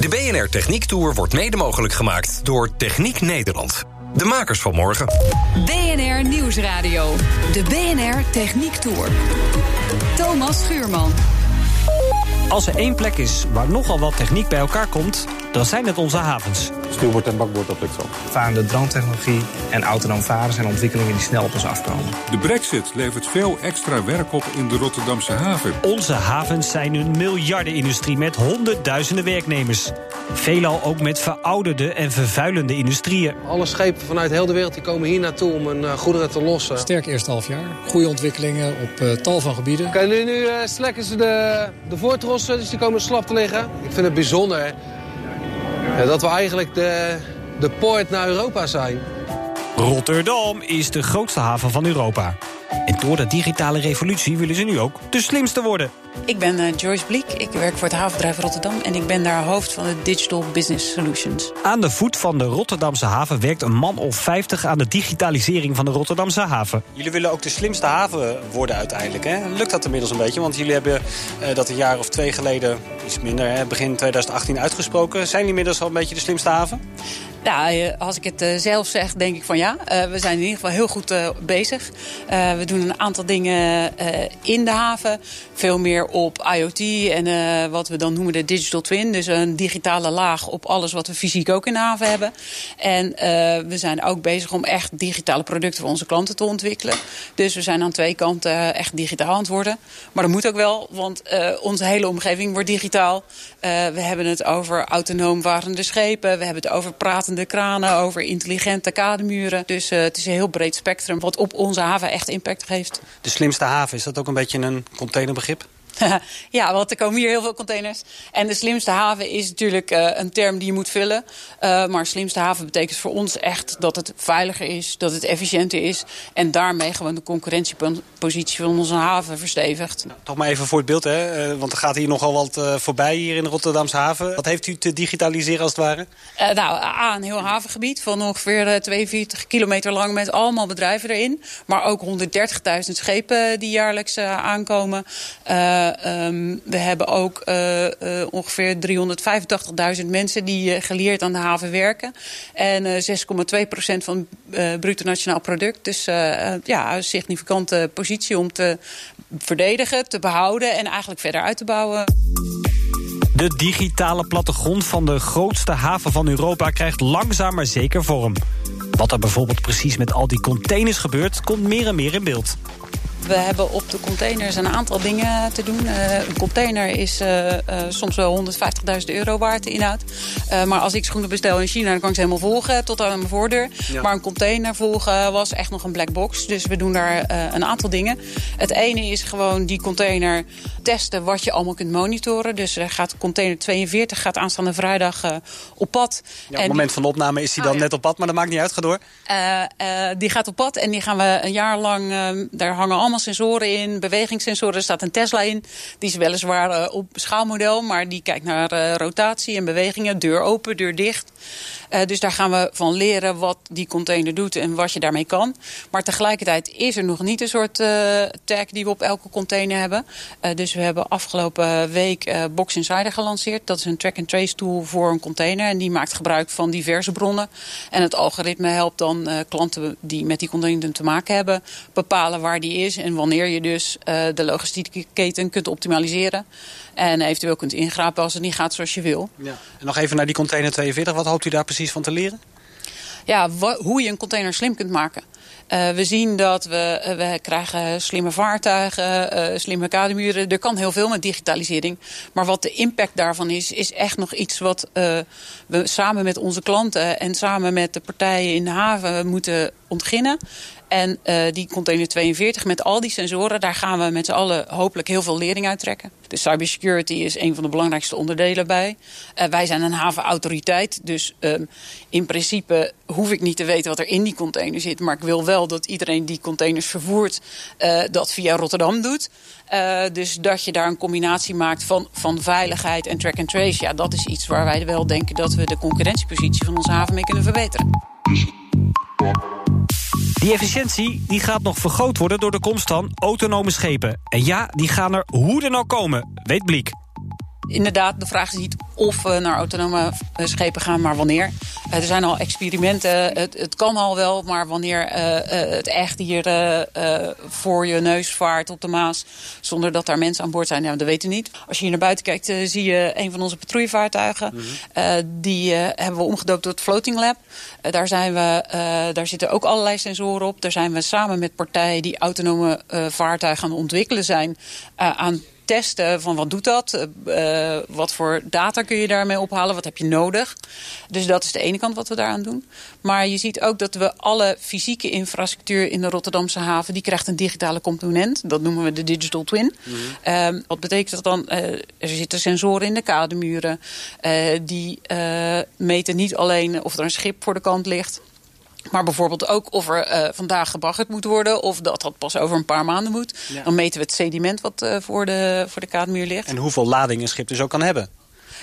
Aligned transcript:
De 0.00 0.08
BNR 0.08 0.48
Techniek 0.48 0.84
Tour 0.84 1.14
wordt 1.14 1.32
mede 1.32 1.56
mogelijk 1.56 1.94
gemaakt 1.94 2.40
door 2.42 2.76
Techniek 2.76 3.20
Nederland. 3.20 3.84
De 4.14 4.24
makers 4.24 4.60
van 4.60 4.74
morgen. 4.74 5.06
BNR 5.64 6.28
Nieuwsradio. 6.28 7.14
De 7.52 7.62
BNR 7.62 8.30
Techniek 8.30 8.74
Tour. 8.74 9.08
Thomas 10.16 10.64
Schuurman. 10.64 11.12
Als 12.48 12.66
er 12.66 12.76
één 12.76 12.94
plek 12.94 13.16
is 13.16 13.44
waar 13.52 13.68
nogal 13.68 13.98
wat 13.98 14.16
techniek 14.16 14.48
bij 14.48 14.58
elkaar 14.58 14.86
komt, 14.86 15.26
dan 15.52 15.66
zijn 15.66 15.86
het 15.86 15.98
onze 15.98 16.16
havens. 16.16 16.70
Stuurbord 16.90 17.26
en 17.26 17.36
bakboord 17.36 17.70
op 17.70 17.80
Lexel. 17.80 18.04
Varende 18.30 18.64
droontechnologie 18.64 19.40
en 19.70 19.82
autonoom 19.82 20.22
varen 20.22 20.52
zijn 20.52 20.66
ontwikkelingen 20.66 21.12
die 21.12 21.22
snel 21.22 21.44
op 21.44 21.54
ons 21.54 21.64
afkomen. 21.64 22.04
De 22.30 22.38
brexit 22.38 22.90
levert 22.94 23.26
veel 23.26 23.58
extra 23.62 24.04
werk 24.04 24.32
op 24.32 24.44
in 24.56 24.68
de 24.68 24.76
Rotterdamse 24.76 25.32
haven. 25.32 25.72
Onze 25.82 26.12
havens 26.12 26.70
zijn 26.70 26.94
een 26.94 27.10
miljardenindustrie 27.16 28.16
met 28.16 28.36
honderdduizenden 28.36 29.24
werknemers. 29.24 29.90
Veelal 30.32 30.82
ook 30.82 31.00
met 31.00 31.18
verouderde 31.18 31.92
en 31.92 32.12
vervuilende 32.12 32.76
industrieën. 32.76 33.34
Alle 33.48 33.66
schepen 33.66 34.06
vanuit 34.06 34.30
heel 34.30 34.46
de 34.46 34.52
wereld 34.52 34.74
die 34.74 34.82
komen 34.82 35.08
hier 35.08 35.20
naartoe 35.20 35.52
om 35.52 35.66
hun 35.66 35.82
uh, 35.82 35.92
goederen 35.92 36.30
te 36.30 36.42
lossen. 36.42 36.78
Sterk 36.78 37.06
eerste 37.06 37.30
half 37.30 37.48
jaar. 37.48 37.64
Goede 37.86 38.08
ontwikkelingen 38.08 38.74
op 38.82 39.00
uh, 39.00 39.12
tal 39.12 39.40
van 39.40 39.54
gebieden. 39.54 39.90
Kijk, 39.90 40.08
nu, 40.08 40.24
nu 40.24 40.32
uh, 40.32 40.52
slekken 40.64 41.04
ze 41.04 41.16
de, 41.16 41.66
de 41.88 41.96
voortrossen, 41.96 42.58
dus 42.58 42.70
die 42.70 42.78
komen 42.78 43.00
slap 43.00 43.26
te 43.26 43.32
liggen. 43.32 43.60
Ik 43.82 43.92
vind 43.92 44.04
het 44.04 44.14
bijzonder 44.14 44.74
dat 46.06 46.20
we 46.20 46.28
eigenlijk 46.28 46.74
de, 46.74 47.16
de 47.60 47.70
poort 47.70 48.10
naar 48.10 48.28
Europa 48.28 48.66
zijn. 48.66 48.98
Rotterdam 49.76 50.60
is 50.60 50.90
de 50.90 51.02
grootste 51.02 51.40
haven 51.40 51.70
van 51.70 51.86
Europa. 51.86 52.36
En 52.88 52.96
door 53.00 53.16
de 53.16 53.26
digitale 53.26 53.80
revolutie 53.80 54.36
willen 54.38 54.54
ze 54.54 54.62
nu 54.62 54.78
ook 54.78 55.00
de 55.10 55.20
slimste 55.20 55.62
worden. 55.62 55.90
Ik 56.24 56.38
ben 56.38 56.60
uh, 56.60 56.76
Joyce 56.76 57.04
Bliek, 57.04 57.24
ik 57.32 57.50
werk 57.50 57.76
voor 57.76 57.88
het 57.88 57.96
havenbedrijf 57.96 58.38
Rotterdam... 58.38 58.80
en 58.82 58.94
ik 58.94 59.06
ben 59.06 59.22
daar 59.22 59.44
hoofd 59.44 59.72
van 59.72 59.84
de 59.84 59.94
Digital 60.02 60.44
Business 60.52 60.92
Solutions. 60.92 61.52
Aan 61.62 61.80
de 61.80 61.90
voet 61.90 62.16
van 62.16 62.38
de 62.38 62.44
Rotterdamse 62.44 63.04
haven 63.06 63.40
werkt 63.40 63.62
een 63.62 63.76
man 63.76 63.98
of 63.98 64.16
50 64.16 64.66
aan 64.66 64.78
de 64.78 64.88
digitalisering 64.88 65.76
van 65.76 65.84
de 65.84 65.90
Rotterdamse 65.90 66.40
haven. 66.40 66.82
Jullie 66.92 67.10
willen 67.10 67.32
ook 67.32 67.42
de 67.42 67.48
slimste 67.48 67.86
haven 67.86 68.38
worden 68.52 68.76
uiteindelijk. 68.76 69.24
Hè? 69.24 69.48
Lukt 69.48 69.70
dat 69.70 69.84
inmiddels 69.84 70.12
een 70.12 70.18
beetje? 70.18 70.40
Want 70.40 70.56
jullie 70.56 70.72
hebben 70.72 71.02
uh, 71.40 71.54
dat 71.54 71.68
een 71.68 71.76
jaar 71.76 71.98
of 71.98 72.08
twee 72.08 72.32
geleden, 72.32 72.78
iets 73.06 73.20
minder, 73.20 73.50
hè, 73.50 73.64
begin 73.64 73.96
2018 73.96 74.58
uitgesproken. 74.58 75.18
Zijn 75.18 75.30
jullie 75.30 75.48
inmiddels 75.48 75.80
al 75.80 75.86
een 75.86 75.92
beetje 75.92 76.14
de 76.14 76.20
slimste 76.20 76.48
haven? 76.48 76.80
Nou, 77.48 77.92
als 77.98 78.16
ik 78.16 78.24
het 78.24 78.42
uh, 78.42 78.56
zelf 78.56 78.86
zeg, 78.86 79.12
denk 79.12 79.36
ik 79.36 79.44
van 79.44 79.56
ja. 79.56 79.76
Uh, 79.92 80.04
we 80.10 80.18
zijn 80.18 80.32
in 80.32 80.42
ieder 80.42 80.54
geval 80.54 80.70
heel 80.70 80.88
goed 80.88 81.14
bezig. 81.40 81.90
we 82.28 82.62
doen 82.64 82.80
een 82.80 83.00
aantal 83.00 83.26
dingen 83.26 83.92
in 84.42 84.64
de 84.64 84.70
haven. 84.70 85.20
Veel 85.54 85.78
meer 85.78 86.06
op 86.06 86.48
IoT 86.54 86.80
en 87.10 87.70
wat 87.70 87.88
we 87.88 87.96
dan 87.96 88.12
noemen 88.12 88.32
de 88.32 88.44
digital 88.44 88.80
twin. 88.80 89.12
Dus 89.12 89.26
een 89.26 89.56
digitale 89.56 90.10
laag 90.10 90.46
op 90.46 90.66
alles 90.66 90.92
wat 90.92 91.06
we 91.06 91.14
fysiek 91.14 91.48
ook 91.48 91.66
in 91.66 91.72
de 91.72 91.78
haven 91.78 92.10
hebben. 92.10 92.32
En 92.76 93.10
we 93.68 93.78
zijn 93.78 94.02
ook 94.02 94.22
bezig 94.22 94.52
om 94.52 94.64
echt 94.64 94.98
digitale 94.98 95.42
producten 95.42 95.80
voor 95.80 95.90
onze 95.90 96.06
klanten 96.06 96.36
te 96.36 96.44
ontwikkelen. 96.44 96.94
Dus 97.34 97.54
we 97.54 97.62
zijn 97.62 97.82
aan 97.82 97.92
twee 97.92 98.14
kanten 98.14 98.74
echt 98.74 98.96
digitaal 98.96 99.32
aan 99.32 99.38
het 99.38 99.48
worden. 99.48 99.78
Maar 100.12 100.24
dat 100.24 100.32
moet 100.32 100.46
ook 100.46 100.56
wel, 100.56 100.88
want 100.90 101.22
onze 101.60 101.84
hele 101.84 102.08
omgeving 102.08 102.52
wordt 102.52 102.68
digitaal. 102.68 103.24
we 103.60 104.00
hebben 104.00 104.26
het 104.26 104.44
over 104.44 104.84
autonoom 104.84 105.42
varende 105.42 105.82
schepen. 105.82 106.38
We 106.38 106.44
hebben 106.44 106.62
het 106.62 106.72
over 106.72 106.92
pratende 106.92 107.37
kranen, 107.44 107.94
over 107.94 108.22
intelligente 108.22 108.90
kademuren. 108.90 109.62
Dus 109.66 109.92
uh, 109.92 110.00
het 110.00 110.16
is 110.16 110.26
een 110.26 110.32
heel 110.32 110.46
breed 110.46 110.74
spectrum 110.74 111.18
wat 111.18 111.36
op 111.36 111.54
onze 111.54 111.80
haven 111.80 112.10
echt 112.10 112.28
impact 112.28 112.68
heeft. 112.68 113.00
De 113.20 113.30
slimste 113.30 113.64
haven, 113.64 113.96
is 113.96 114.04
dat 114.04 114.18
ook 114.18 114.26
een 114.26 114.34
beetje 114.34 114.58
een 114.58 114.86
containerbegrip? 114.96 115.66
ja, 116.50 116.72
want 116.72 116.90
er 116.90 116.96
komen 116.96 117.18
hier 117.18 117.28
heel 117.28 117.42
veel 117.42 117.54
containers. 117.54 118.02
En 118.32 118.46
de 118.46 118.54
slimste 118.54 118.90
haven 118.90 119.30
is 119.30 119.48
natuurlijk 119.48 119.90
uh, 119.90 120.10
een 120.14 120.30
term 120.30 120.58
die 120.58 120.66
je 120.66 120.72
moet 120.72 120.88
vullen. 120.88 121.24
Uh, 121.60 121.86
maar 121.86 122.06
slimste 122.06 122.38
haven 122.38 122.64
betekent 122.64 122.98
voor 122.98 123.10
ons 123.10 123.38
echt 123.38 123.76
dat 123.80 123.96
het 123.96 124.12
veiliger 124.16 124.66
is, 124.66 124.98
dat 124.98 125.12
het 125.12 125.24
efficiënter 125.24 125.82
is. 125.82 126.04
En 126.32 126.50
daarmee 126.50 126.94
gewoon 126.94 127.14
de 127.14 127.22
concurrentiepositie 127.22 128.64
van 128.64 128.78
onze 128.78 128.94
haven 128.94 129.38
verstevigt. 129.38 130.06
Toch 130.22 130.36
maar 130.36 130.48
even 130.48 130.66
voor 130.66 130.78
het 130.78 130.86
beeld, 130.86 131.04
hè? 131.04 131.50
Uh, 131.52 131.58
want 131.58 131.72
er 131.72 131.78
gaat 131.78 131.96
hier 131.96 132.08
nogal 132.08 132.32
wat 132.32 132.80
voorbij 132.80 133.14
hier 133.14 133.36
in 133.36 133.44
de 133.44 133.50
Rotterdamse 133.50 133.96
haven. 133.96 134.34
Wat 134.34 134.44
heeft 134.44 134.66
u 134.66 134.76
te 134.76 134.92
digitaliseren 134.92 135.62
als 135.62 135.70
het 135.70 135.80
ware? 135.80 136.06
nou, 136.54 136.82
A, 136.82 137.16
een 137.16 137.22
heel 137.22 137.40
havengebied 137.40 138.02
van 138.02 138.22
ongeveer 138.22 138.80
42 138.80 139.46
kilometer 139.46 139.92
lang 139.92 140.12
met 140.12 140.32
allemaal 140.32 140.66
bedrijven 140.66 141.10
erin. 141.10 141.42
Maar 141.66 141.84
ook 141.84 142.02
130.000 142.04 142.08
schepen 142.80 143.58
die 143.58 143.70
jaarlijks 143.70 144.18
aankomen. 144.18 145.04
Um, 146.06 146.60
we 146.64 146.76
hebben 146.76 147.06
ook 147.06 147.42
uh, 147.44 147.84
uh, 147.84 147.90
ongeveer 148.30 148.76
385.000 150.00 150.06
mensen 150.06 150.44
die 150.44 150.74
uh, 150.74 150.82
geleerd 150.82 151.22
aan 151.22 151.32
de 151.32 151.38
haven 151.38 151.70
werken. 151.70 152.12
En 152.54 152.84
6,2 152.84 153.68
procent 153.68 154.04
van 154.04 154.26
het 154.50 154.80
bruto 154.80 155.04
nationaal 155.04 155.40
product. 155.40 155.78
Dus 155.82 156.04
ja, 156.64 156.96
een 156.96 157.04
significante 157.04 157.90
positie 157.94 158.38
om 158.38 158.52
te 158.52 158.78
verdedigen, 159.38 160.08
te 160.08 160.18
behouden 160.18 160.76
en 160.78 160.84
eigenlijk 160.84 161.20
verder 161.20 161.40
uit 161.40 161.56
te 161.56 161.64
bouwen. 161.64 162.04
De 163.34 163.54
digitale 163.56 164.26
plattegrond 164.26 164.84
van 164.84 165.06
de 165.06 165.18
grootste 165.18 165.72
haven 165.72 166.12
van 166.12 166.28
Europa 166.28 166.70
krijgt 166.70 167.00
langzaam 167.00 167.54
maar 167.54 167.66
zeker 167.66 168.04
vorm. 168.04 168.32
Wat 168.90 169.12
er 169.12 169.18
bijvoorbeeld 169.18 169.60
precies 169.60 169.96
met 169.96 170.12
al 170.12 170.26
die 170.26 170.40
containers 170.40 170.98
gebeurt, 170.98 171.40
komt 171.40 171.62
meer 171.62 171.86
en 171.86 171.94
meer 171.94 172.14
in 172.14 172.24
beeld. 172.24 172.56
We 173.28 173.34
hebben 173.34 173.72
op 173.72 173.90
de 173.90 174.00
containers 174.00 174.56
een 174.56 174.68
aantal 174.68 175.00
dingen 175.00 175.52
te 175.52 175.62
doen. 175.62 175.84
Uh, 175.84 176.28
een 176.28 176.38
container 176.38 176.88
is 176.88 177.20
uh, 177.20 177.52
uh, 177.52 177.58
soms 177.88 178.16
wel 178.16 178.44
150.000 178.88 179.04
euro 179.04 179.38
waard, 179.38 179.62
de 179.62 179.70
inhoud. 179.70 180.02
maar 180.66 180.80
als 180.80 180.94
ik 180.94 181.04
schoenen 181.04 181.28
bestel 181.28 181.60
in 181.60 181.66
China, 181.66 181.90
dan 181.90 182.00
kan 182.00 182.08
ik 182.08 182.14
ze 182.14 182.20
helemaal 182.20 182.50
volgen 182.50 182.84
tot 182.84 183.00
aan 183.00 183.18
mijn 183.18 183.28
voordeur. 183.28 183.68
Ja. 183.92 184.02
Maar 184.02 184.12
een 184.12 184.20
container 184.20 184.74
volgen 184.74 185.32
was 185.32 185.52
echt 185.52 185.70
nog 185.70 185.84
een 185.84 185.92
black 185.92 186.12
box. 186.12 186.46
Dus 186.46 186.66
we 186.66 186.76
doen 186.76 186.92
daar 186.92 187.24
een 187.54 187.64
aantal 187.64 187.90
dingen. 187.90 188.18
Het 188.56 188.70
ene 188.70 189.06
is 189.06 189.22
gewoon 189.22 189.66
die 189.66 189.80
container 189.80 190.44
testen 190.82 191.24
wat 191.24 191.44
je 191.44 191.52
allemaal 191.52 191.74
kunt 191.74 191.90
monitoren. 191.90 192.56
Dus 192.56 192.76
er 192.76 192.90
gaat 192.90 193.18
container 193.18 193.58
42 193.58 194.22
gaat 194.22 194.36
aanstaande 194.36 194.72
vrijdag 194.72 195.40
op 195.74 195.90
pad. 195.90 196.22
Ja, 196.24 196.54
op 196.54 196.56
het 196.56 196.68
moment 196.68 196.92
van 196.92 197.02
de 197.02 197.08
opname 197.08 197.42
is 197.42 197.54
hij 197.54 197.64
dan 197.64 197.72
oh, 197.72 197.78
ja. 197.78 197.84
net 197.84 197.92
op 197.92 198.00
pad, 198.00 198.18
maar 198.18 198.26
dat 198.26 198.36
maakt 198.36 198.50
niet 198.50 198.60
uit, 198.60 198.72
ga 198.72 198.80
door. 198.80 198.98
die 200.18 200.30
gaat 200.30 200.48
op 200.48 200.56
pad 200.56 200.76
en 200.76 200.90
die 200.90 201.00
gaan 201.00 201.16
we 201.16 201.38
een 201.42 201.52
jaar 201.52 201.78
lang, 201.78 202.12
daar 202.50 202.74
hangen 202.74 202.96
allemaal 202.96 203.17
sensoren 203.18 203.72
in, 203.72 204.00
bewegingssensoren. 204.00 204.74
Er 204.74 204.82
staat 204.82 205.02
een 205.02 205.10
Tesla 205.10 205.40
in. 205.40 205.64
Die 205.98 206.08
is 206.08 206.16
weliswaar 206.16 206.70
uh, 206.70 206.94
op 206.94 207.06
schaalmodel, 207.12 207.82
maar 207.82 208.08
die 208.08 208.22
kijkt 208.22 208.44
naar 208.44 208.72
uh, 208.72 208.94
rotatie 208.94 209.56
en 209.56 209.64
bewegingen. 209.64 210.18
Deur 210.18 210.40
open, 210.40 210.76
deur 210.76 210.94
dicht. 210.94 211.32
Uh, 211.90 212.00
dus 212.04 212.20
daar 212.20 212.32
gaan 212.32 212.50
we 212.50 212.70
van 212.72 212.92
leren 212.92 213.38
wat 213.38 213.58
die 213.70 213.86
container 213.86 214.34
doet 214.34 214.56
en 214.56 214.74
wat 214.74 214.92
je 214.92 215.00
daarmee 215.00 215.24
kan. 215.24 215.54
Maar 215.90 216.02
tegelijkertijd 216.02 216.68
is 216.68 216.96
er 216.96 217.04
nog 217.04 217.20
niet 217.20 217.40
een 217.40 217.48
soort 217.48 217.80
uh, 217.80 218.22
tag 218.44 218.64
die 218.64 218.84
we 218.84 218.90
op 218.90 219.02
elke 219.02 219.28
container 219.28 219.78
hebben. 219.78 220.06
Uh, 220.42 220.54
dus 220.54 220.74
we 220.74 220.80
hebben 220.80 221.08
afgelopen 221.08 221.90
week 221.90 222.32
Box 222.50 222.76
Insider 222.76 223.12
gelanceerd. 223.12 223.66
Dat 223.66 223.78
is 223.78 223.84
een 223.84 223.96
track-and-trace 223.96 224.54
tool 224.54 224.82
voor 224.82 225.10
een 225.10 225.20
container. 225.20 225.66
En 225.66 225.78
die 225.78 225.90
maakt 225.90 226.12
gebruik 226.12 226.50
van 226.50 226.70
diverse 226.70 227.12
bronnen. 227.12 227.48
En 227.90 228.02
het 228.02 228.14
algoritme 228.14 228.68
helpt 228.68 228.98
dan 228.98 229.28
klanten 229.48 229.96
die 230.00 230.24
met 230.24 230.38
die 230.38 230.48
container 230.48 230.92
te 230.92 231.02
maken 231.02 231.34
hebben... 231.34 231.62
bepalen 231.92 232.40
waar 232.40 232.60
die 232.60 232.78
is 232.78 232.96
en 232.96 233.14
wanneer 233.14 233.46
je 233.46 233.60
dus 233.60 233.96
de 234.34 234.44
logistieke 234.44 235.06
keten 235.12 235.50
kunt 235.50 235.68
optimaliseren. 235.68 236.46
En 236.98 237.20
eventueel 237.20 237.56
kunt 237.56 237.72
ingrijpen 237.72 238.22
als 238.22 238.34
het 238.34 238.42
niet 238.42 238.54
gaat 238.54 238.74
zoals 238.74 238.94
je 238.94 239.00
wil. 239.00 239.28
Ja. 239.36 239.58
En 239.78 239.86
nog 239.86 239.96
even 239.96 240.16
naar 240.16 240.26
die 240.26 240.34
container 240.34 240.70
42. 240.70 241.14
Wat 241.14 241.26
hoopt 241.26 241.44
u 241.44 241.50
daar 241.50 241.64
precies 241.64 241.92
van 241.92 242.02
te 242.02 242.10
leren? 242.10 242.40
Ja, 243.24 243.48
hoe 243.78 244.02
je 244.02 244.08
een 244.08 244.16
container 244.16 244.54
slim 244.54 244.74
kunt 244.74 244.90
maken. 244.90 245.22
Uh, 245.68 245.90
we 245.90 246.04
zien 246.04 246.36
dat 246.36 246.64
we, 246.64 247.00
uh, 247.06 247.14
we 247.14 247.38
krijgen 247.42 248.02
slimme 248.02 248.30
vaartuigen, 248.30 249.38
uh, 249.52 249.58
slimme 249.58 249.88
kademuren. 249.88 250.48
Er 250.48 250.58
kan 250.58 250.76
heel 250.76 250.92
veel 250.92 251.08
met 251.08 251.22
digitalisering. 251.22 251.98
Maar 252.32 252.44
wat 252.44 252.62
de 252.62 252.70
impact 252.70 253.12
daarvan 253.14 253.50
is, 253.50 253.72
is 253.72 253.92
echt 253.92 254.16
nog 254.16 254.34
iets 254.34 254.58
wat 254.58 254.88
we 255.66 255.86
samen 255.86 256.24
met 256.24 256.36
onze 256.36 256.62
klanten 256.62 257.18
en 257.18 257.34
samen 257.34 257.72
met 257.72 257.92
de 257.92 258.00
partijen 258.00 258.54
in 258.54 258.64
de 258.64 258.70
haven 258.70 259.26
moeten 259.26 259.70
ontginnen. 259.88 260.38
En 260.88 261.18
uh, 261.24 261.42
die 261.52 261.68
container 261.68 262.08
42 262.08 262.64
met 262.64 262.84
al 262.84 263.00
die 263.00 263.10
sensoren, 263.10 263.60
daar 263.60 263.74
gaan 263.74 263.98
we 263.98 264.10
met 264.10 264.26
z'n 264.26 264.32
allen 264.32 264.64
hopelijk 264.68 265.08
heel 265.08 265.22
veel 265.22 265.38
lering 265.38 265.66
uit 265.66 265.78
trekken. 265.78 266.10
De 266.26 266.36
cybersecurity 266.36 267.14
is 267.14 267.38
een 267.38 267.54
van 267.54 267.64
de 267.64 267.70
belangrijkste 267.70 268.16
onderdelen 268.16 268.66
bij. 268.66 268.96
Uh, 269.36 269.44
wij 269.44 269.66
zijn 269.66 269.82
een 269.82 269.92
havenautoriteit, 269.92 271.00
dus 271.02 271.34
uh, 271.40 271.54
in 272.08 272.26
principe 272.26 272.92
hoef 273.06 273.32
ik 273.32 273.40
niet 273.40 273.56
te 273.56 273.64
weten 273.64 273.88
wat 273.88 273.98
er 273.98 274.06
in 274.06 274.22
die 274.22 274.34
container 274.34 274.80
zit. 274.80 275.00
Maar 275.00 275.14
ik 275.14 275.22
wil 275.22 275.44
wel 275.44 275.66
dat 275.66 275.86
iedereen 275.86 276.26
die 276.26 276.40
containers 276.40 276.86
vervoert, 276.86 277.40
uh, 277.78 278.02
dat 278.10 278.32
via 278.32 278.56
Rotterdam 278.56 279.02
doet. 279.02 279.30
Dus 280.12 280.34
dat 280.34 280.64
je 280.64 280.72
daar 280.72 280.86
een 280.86 280.96
combinatie 280.96 281.54
maakt 281.54 281.84
van, 281.84 282.08
van 282.12 282.42
veiligheid 282.42 283.06
en 283.06 283.18
track 283.18 283.38
and 283.38 283.48
trace. 283.48 283.82
Ja, 283.82 283.92
dat 283.92 284.14
is 284.14 284.26
iets 284.26 284.46
waar 284.46 284.64
wij 284.64 284.86
wel 284.86 285.06
denken 285.06 285.34
dat 285.34 285.54
we 285.54 285.64
de 285.64 285.78
concurrentiepositie 285.78 286.64
van 286.64 286.76
onze 286.76 286.90
haven 286.90 287.14
mee 287.14 287.24
kunnen 287.24 287.44
verbeteren. 287.44 287.90
Die 290.40 290.52
efficiëntie 290.52 291.24
die 291.26 291.40
gaat 291.40 291.62
nog 291.62 291.78
vergroot 291.78 292.18
worden 292.18 292.38
door 292.38 292.50
de 292.50 292.60
komst 292.60 292.88
van 292.88 293.10
autonome 293.14 293.70
schepen. 293.70 294.20
En 294.24 294.44
ja, 294.44 294.66
die 294.66 294.88
gaan 294.88 295.14
er 295.14 295.24
hoe 295.26 295.60
dan 295.60 295.74
ook 295.74 295.88
komen, 295.88 296.40
weet 296.42 296.64
Bliek. 296.64 296.90
Inderdaad, 297.66 298.20
de 298.20 298.26
vraag 298.26 298.52
is 298.52 298.58
niet 298.58 298.76
of 298.94 299.22
we 299.22 299.38
naar 299.38 299.56
autonome 299.56 300.12
schepen 300.36 300.80
gaan, 300.80 301.00
maar 301.00 301.16
wanneer. 301.16 301.50
Uh, 301.88 301.94
er 301.94 302.02
zijn 302.02 302.24
al 302.24 302.38
experimenten, 302.38 303.38
het, 303.38 303.58
het, 303.58 303.74
kan 303.74 303.96
al 303.96 304.16
wel, 304.16 304.42
maar 304.42 304.66
wanneer 304.66 305.12
uh, 305.12 305.34
uh, 305.34 305.40
het 305.50 305.88
echt 305.88 306.18
hier 306.18 306.86
voor 307.48 307.86
je 307.86 308.00
neus 308.00 308.32
vaart 308.32 308.70
op 308.70 308.80
de 308.80 308.88
Maas... 308.88 309.24
zonder 309.60 309.92
dat 309.92 310.06
daar 310.06 310.18
mensen 310.18 310.44
aan 310.44 310.50
boord 310.50 310.68
zijn, 310.68 310.82
nou, 310.82 310.96
dat 310.96 311.06
weten 311.06 311.28
we 311.28 311.34
niet. 311.34 311.50
Als 311.66 311.76
je 311.76 311.82
hier 311.82 311.90
naar 311.90 312.00
buiten 312.00 312.24
kijkt, 312.24 312.70
zie 312.70 312.84
je 312.84 313.12
een 313.14 313.30
van 313.30 313.42
onze 313.42 313.56
patrouillevaartuigen. 313.56 314.50
Mm 314.54 314.60
-hmm. 314.92 315.40
die 315.40 315.72
hebben 315.74 316.16
we 316.16 316.22
omgedoopt 316.22 316.62
tot 316.62 316.80
Floating 316.80 317.18
Lab. 317.18 317.36
daar, 317.90 318.08
zijn 318.08 318.34
we, 318.34 318.64
daar 319.12 319.26
zitten 319.26 319.50
ook 319.50 319.64
allerlei 319.64 319.98
sensoren 319.98 320.46
op. 320.46 320.60
Daar 320.60 320.72
zijn 320.72 320.92
we 320.92 321.00
samen 321.00 321.38
met 321.38 321.54
partijen 321.54 322.02
die 322.02 322.18
autonome 322.18 322.80
vaartuigen 323.08 323.64
aan 323.64 323.70
het 323.70 323.80
ontwikkelen 323.80 324.24
zijn... 324.24 324.56
aan 324.96 325.42
testen 325.68 326.20
van 326.20 326.36
wat 326.36 326.50
doet 326.50 326.64
dat? 326.64 327.06
Uh, 327.26 327.78
wat 327.88 328.12
voor 328.12 328.40
data 328.44 328.82
kun 328.82 328.96
je 328.96 329.06
daarmee 329.06 329.40
ophalen? 329.40 329.74
Wat 329.74 329.84
heb 329.84 329.96
je 329.96 330.04
nodig? 330.04 330.56
Dus 331.08 331.26
dat 331.26 331.44
is 331.44 331.52
de 331.52 331.58
ene 331.58 331.78
kant 331.78 331.94
wat 331.94 332.08
we 332.08 332.14
daaraan 332.14 332.42
doen. 332.42 332.64
Maar 333.00 333.26
je 333.26 333.36
ziet 333.36 333.60
ook 333.60 333.78
dat 333.78 333.94
we 333.94 334.16
alle 334.16 334.56
fysieke 334.60 335.10
infrastructuur 335.10 335.90
in 335.90 336.00
de 336.00 336.08
Rotterdamse 336.08 336.58
haven... 336.58 336.94
die 336.94 337.02
krijgt 337.02 337.26
een 337.26 337.36
digitale 337.36 337.80
component. 337.80 338.50
Dat 338.50 338.60
noemen 338.60 338.84
we 338.84 338.92
de 338.92 339.04
digital 339.04 339.44
twin. 339.44 339.74
Mm 339.82 339.94
-hmm. 339.94 340.56
uh, 340.56 340.62
wat 340.66 340.80
betekent 340.80 341.10
dat 341.10 341.24
dan? 341.24 341.46
Uh, 341.48 341.72
er 341.98 342.08
zitten 342.08 342.40
sensoren 342.40 342.86
in 342.86 342.94
de 342.94 343.02
kademuren. 343.02 343.80
die 344.62 345.00
meten 345.76 346.16
niet 346.16 346.36
alleen 346.36 346.84
of 346.84 346.94
er 346.94 347.04
een 347.04 347.10
schip 347.10 347.42
voor 347.42 347.54
de 347.54 347.60
kant 347.60 347.86
ligt... 347.86 348.20
Maar 348.90 349.04
bijvoorbeeld 349.04 349.48
ook 349.48 349.72
of 349.72 349.88
er 349.88 350.12
uh, 350.12 350.28
vandaag 350.32 350.70
gebaggerd 350.70 351.08
moet 351.08 351.24
worden... 351.24 351.62
of 351.62 351.80
dat 351.80 352.02
dat 352.02 352.18
pas 352.18 352.36
over 352.36 352.56
een 352.56 352.64
paar 352.64 352.84
maanden 352.84 353.12
moet. 353.12 353.38
Ja. 353.48 353.62
Dan 353.62 353.74
meten 353.74 354.00
we 354.00 354.04
het 354.04 354.14
sediment 354.14 354.60
wat 354.60 354.82
uh, 354.82 354.96
voor, 355.00 355.26
de, 355.26 355.64
voor 355.68 355.80
de 355.80 355.88
kademuur 355.88 356.26
ligt. 356.26 356.48
En 356.48 356.56
hoeveel 356.56 356.86
lading 356.86 357.22
een 357.22 357.28
schip 357.28 357.48
dus 357.48 357.60
ook 357.60 357.70
kan 357.70 357.82
hebben. 357.82 358.08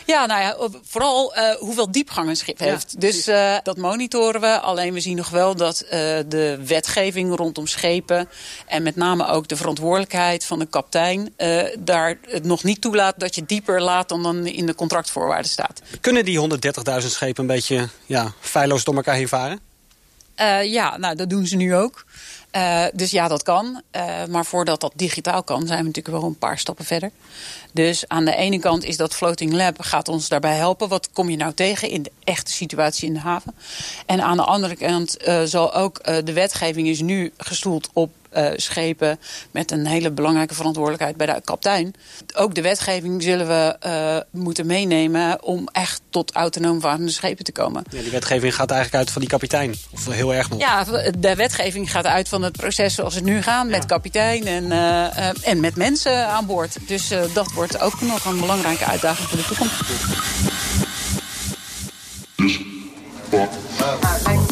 Ja, 0.06 0.26
nou 0.26 0.42
ja, 0.42 0.70
vooral 0.84 1.38
uh, 1.38 1.56
hoeveel 1.56 1.92
diepgang 1.92 2.30
een 2.30 2.36
schip 2.36 2.60
heeft. 2.60 2.92
Ja, 2.92 3.00
dus 3.00 3.28
uh, 3.28 3.56
dat 3.64 3.78
monitoren 3.78 4.42
we. 4.42 4.60
Alleen 4.60 4.94
we 4.94 5.00
zien 5.00 5.16
nog 5.16 5.30
wel 5.30 5.56
dat 5.56 5.84
uh, 5.84 5.90
de 6.28 6.60
wetgeving 6.66 7.36
rondom 7.36 7.68
schepen... 7.68 8.30
en 8.68 8.84
met 8.84 8.96
name 8.96 9.28
ook 9.28 9.48
de 9.48 9.56
verantwoordelijkheid 9.56 10.46
van 10.46 10.60
de 10.60 10.66
kaptein... 10.66 11.34
daar 11.80 12.18
het 12.30 12.44
nog 12.44 12.64
niet 12.64 12.82
toelaat 12.82 13.20
dat 13.20 13.36
je 13.36 13.46
dieper 13.46 13.82
laat 13.82 14.10
dan 14.10 14.24
dan 14.24 14.46
in 14.46 14.66
de 14.66 14.76
contractvoorwaarden 14.76 15.52
staat. 15.52 15.82
Kunnen 16.02 16.26
die 16.26 16.40
130.000 17.02 17.08
schepen 17.08 17.42
een 17.42 17.56
beetje 17.56 17.90
ja, 18.06 18.34
feilloos 18.40 18.84
door 18.84 18.96
elkaar 18.96 19.16
heen 19.16 19.28
varen? 19.28 19.60
Uh, 20.42 20.64
ja, 20.64 20.98
nou, 20.98 21.16
dat 21.16 21.30
doen 21.30 21.48
ze 21.48 21.56
nu 21.56 21.76
ook. 21.76 22.06
Uh, 22.56 22.86
dus 22.94 23.12
ja, 23.12 23.28
dat 23.28 23.44
kan. 23.44 23.82
Uh, 23.92 24.26
maar 24.26 24.46
voordat 24.46 24.82
dat 24.82 24.92
digitaal 24.96 25.44
kan, 25.44 25.68
zijn 25.68 25.80
we 25.80 25.86
natuurlijk 25.86 26.18
wel 26.18 26.26
een 26.26 26.38
paar 26.38 26.60
stappen 26.60 26.86
verder. 26.86 27.12
Dus 27.72 28.08
aan 28.08 28.26
de 28.26 28.36
ene 28.36 28.60
kant 28.60 28.84
is 28.84 28.98
dat 28.98 29.16
Floating 29.16 29.54
Lab 29.54 29.82
gaat 29.82 30.08
ons 30.08 30.28
daarbij 30.28 30.56
helpen. 30.56 30.88
Wat 30.88 31.10
kom 31.14 31.30
je 31.30 31.38
nou 31.38 31.54
tegen 31.54 31.90
in 31.90 32.04
de 32.04 32.12
echte 32.24 32.52
situatie 32.52 33.08
in 33.08 33.14
de 33.14 33.20
haven? 33.20 33.56
En 34.06 34.22
aan 34.22 34.38
de 34.38 34.44
andere 34.44 34.76
kant 34.76 35.18
zal 35.46 35.74
ook 35.74 36.04
de 36.04 36.34
wetgeving 36.34 36.88
is 36.88 37.02
nu 37.02 37.34
gestoeld 37.38 37.90
op 37.94 38.12
uh, 38.36 38.48
schepen 38.56 39.20
met 39.52 39.72
een 39.72 39.86
hele 39.86 40.12
belangrijke 40.12 40.54
verantwoordelijkheid 40.54 41.18
bij 41.18 41.26
de 41.26 41.42
kaptein. 41.44 41.94
Ook 42.36 42.56
de 42.56 42.62
wetgeving 42.62 43.24
zullen 43.24 43.48
we 43.48 43.78
uh, 43.86 44.42
moeten 44.42 44.66
meenemen 44.66 45.44
om 45.44 45.68
echt 45.72 46.02
tot 46.10 46.32
autonoom 46.32 46.82
varende 46.82 47.12
schepen 47.12 47.46
te 47.46 47.52
komen. 47.52 47.84
Ja, 47.90 48.02
die 48.02 48.12
wetgeving 48.12 48.56
gaat 48.56 48.72
eigenlijk 48.72 49.04
uit 49.04 49.12
van 49.12 49.22
die 49.22 49.30
kapitein, 49.30 49.76
of 49.94 50.06
heel 50.06 50.34
erg 50.34 50.50
nog? 50.50 50.60
Ja, 50.60 50.84
de 51.18 51.36
wetgeving 51.36 51.92
gaat 51.92 52.06
uit 52.06 52.30
van 52.30 52.42
het 52.44 52.58
proces 52.58 52.96
zoals 52.96 53.16
het 53.16 53.24
nu 53.24 53.42
gaat, 53.42 53.68
met 53.68 53.82
ja. 53.82 53.86
kapitein 53.86 54.46
en, 54.46 54.66
uh, 54.66 55.48
en 55.48 55.60
met 55.60 55.76
mensen 55.76 56.28
aan 56.28 56.46
boord. 56.46 56.78
Dus 56.88 57.14
dat 57.34 57.52
wordt 57.52 57.80
ook 57.80 58.02
nog 58.02 58.26
een 58.26 58.40
belangrijke 58.40 58.86
uitdaging 58.86 59.28
voor 59.28 59.38
de 59.38 59.46
toekomst. 59.46 59.82
Dus, 62.36 62.60
prima. 63.30 64.45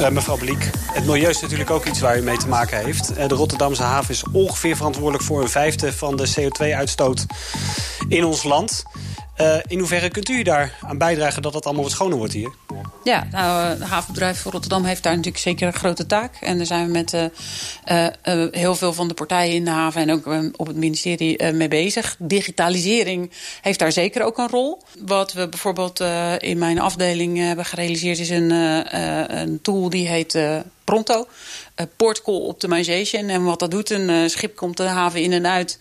Uh, 0.00 0.08
mevrouw 0.08 0.36
Bliek, 0.36 0.70
het 0.92 1.06
milieu 1.06 1.28
is 1.28 1.40
natuurlijk 1.40 1.70
ook 1.70 1.86
iets 1.86 2.00
waar 2.00 2.18
u 2.18 2.22
mee 2.22 2.36
te 2.36 2.48
maken 2.48 2.84
heeft. 2.84 3.18
Uh, 3.18 3.28
de 3.28 3.34
Rotterdamse 3.34 3.82
haven 3.82 4.10
is 4.10 4.24
ongeveer 4.32 4.76
verantwoordelijk 4.76 5.24
voor 5.24 5.42
een 5.42 5.48
vijfde 5.48 5.92
van 5.92 6.16
de 6.16 6.32
CO2-uitstoot 6.40 7.26
in 8.08 8.24
ons 8.24 8.42
land. 8.42 8.82
Uh, 9.40 9.56
in 9.66 9.78
hoeverre 9.78 10.08
kunt 10.08 10.28
u 10.28 10.42
daar 10.42 10.78
aan 10.80 10.98
bijdragen 10.98 11.42
dat 11.42 11.54
het 11.54 11.64
allemaal 11.64 11.82
wat 11.82 11.92
schoner 11.92 12.18
wordt 12.18 12.32
hier? 12.32 12.52
Ja, 13.04 13.26
nou, 13.30 13.68
het 13.68 13.82
havenbedrijf 13.82 14.42
van 14.42 14.52
Rotterdam 14.52 14.84
heeft 14.84 15.02
daar 15.02 15.12
natuurlijk 15.12 15.42
zeker 15.42 15.66
een 15.66 15.72
grote 15.72 16.06
taak. 16.06 16.36
En 16.40 16.56
daar 16.56 16.66
zijn 16.66 16.86
we 16.86 16.92
met 16.92 17.12
uh, 17.12 18.06
heel 18.50 18.74
veel 18.74 18.92
van 18.92 19.08
de 19.08 19.14
partijen 19.14 19.54
in 19.54 19.64
de 19.64 19.70
haven... 19.70 20.00
en 20.00 20.12
ook 20.12 20.26
op 20.56 20.66
het 20.66 20.76
ministerie 20.76 21.52
mee 21.52 21.68
bezig. 21.68 22.16
Digitalisering 22.18 23.30
heeft 23.60 23.78
daar 23.78 23.92
zeker 23.92 24.24
ook 24.24 24.38
een 24.38 24.48
rol. 24.48 24.82
Wat 24.98 25.32
we 25.32 25.48
bijvoorbeeld 25.48 26.00
in 26.38 26.58
mijn 26.58 26.80
afdeling 26.80 27.38
hebben 27.38 27.64
gerealiseerd... 27.64 28.18
is 28.18 28.30
een, 28.30 28.50
een 29.40 29.60
tool 29.62 29.90
die 29.90 30.08
heet 30.08 30.62
Pronto. 30.84 31.26
Uh, 31.82 31.88
port 31.96 32.22
call 32.22 32.34
optimization. 32.34 33.28
En 33.28 33.44
wat 33.44 33.58
dat 33.58 33.70
doet, 33.70 33.90
een 33.90 34.08
uh, 34.08 34.28
schip 34.28 34.56
komt 34.56 34.76
de 34.76 34.82
haven 34.82 35.22
in 35.22 35.32
en 35.32 35.46
uit. 35.46 35.78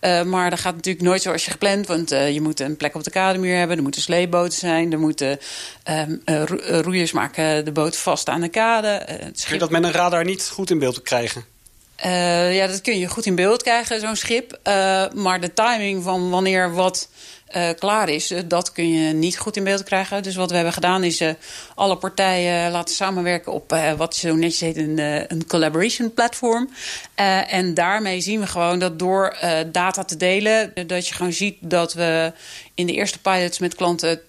Uh, 0.00 0.22
maar 0.22 0.50
dat 0.50 0.60
gaat 0.60 0.74
natuurlijk 0.74 1.04
nooit 1.04 1.22
zoals 1.22 1.44
je 1.44 1.50
gepland. 1.50 1.86
Want 1.86 2.10
je 2.10 2.40
moet 2.42 2.60
een 2.60 2.76
plek 2.76 2.94
op 2.94 3.04
de 3.04 3.10
kademuur 3.10 3.56
hebben. 3.56 3.76
Er 3.76 3.82
moeten 3.82 4.02
sleepboten 4.02 4.58
zijn. 4.58 4.92
Er 4.92 4.98
moeten 4.98 5.38
um, 5.90 6.22
roeiers 6.82 7.12
maken 7.12 7.64
de 7.64 7.72
boot 7.72 7.96
vast 7.96 8.28
aan 8.28 8.40
de 8.40 8.48
kade. 8.48 8.88
het 8.88 9.40
schip... 9.40 9.44
Kun 9.44 9.52
je 9.52 9.58
dat 9.58 9.70
met 9.70 9.84
een 9.84 9.92
radar 9.92 10.24
niet 10.24 10.48
goed 10.48 10.70
in 10.70 10.78
beeld 10.78 11.02
krijgen? 11.02 11.44
Ja, 12.52 12.66
dat 12.66 12.80
kun 12.80 12.98
je 12.98 13.06
goed 13.06 13.26
in 13.26 13.34
beeld 13.34 13.62
krijgen, 13.62 14.00
zo'n 14.00 14.16
schip. 14.16 14.58
Maar 15.14 15.40
de 15.40 15.52
timing 15.54 16.02
van 16.02 16.30
wanneer 16.30 16.72
wat 16.72 17.08
uh, 17.56 17.68
klaar 17.78 18.08
is, 18.08 18.32
dat 18.46 18.72
kun 18.72 18.88
je 18.88 19.12
niet 19.12 19.38
goed 19.38 19.56
in 19.56 19.64
beeld 19.64 19.82
krijgen. 19.82 20.22
Dus 20.22 20.34
wat 20.34 20.48
we 20.48 20.54
hebben 20.54 20.72
gedaan 20.72 21.04
is 21.04 21.22
alle 21.74 21.96
partijen 21.96 22.70
laten 22.70 22.94
samenwerken 22.94 23.52
op 23.52 23.76
wat 23.96 24.16
zo 24.16 24.34
netjes 24.34 24.60
heet 24.60 24.76
een, 24.76 24.98
een 25.28 25.46
collaboration 25.46 26.14
platform. 26.14 26.70
en 27.48 27.74
daarmee 27.74 28.20
zien 28.20 28.40
we 28.40 28.46
gewoon 28.46 28.78
dat 28.78 28.98
door 28.98 29.36
data 29.72 30.04
te 30.04 30.16
delen, 30.16 30.72
dat 30.86 31.08
je 31.08 31.14
gewoon 31.14 31.32
ziet 31.32 31.56
dat 31.60 31.92
we 31.92 32.32
in 32.74 32.86
de 32.86 32.92
eerste 32.92 33.18
pilots 33.18 33.58
met 33.58 33.74
klanten 33.74 34.20
20% 34.20 34.22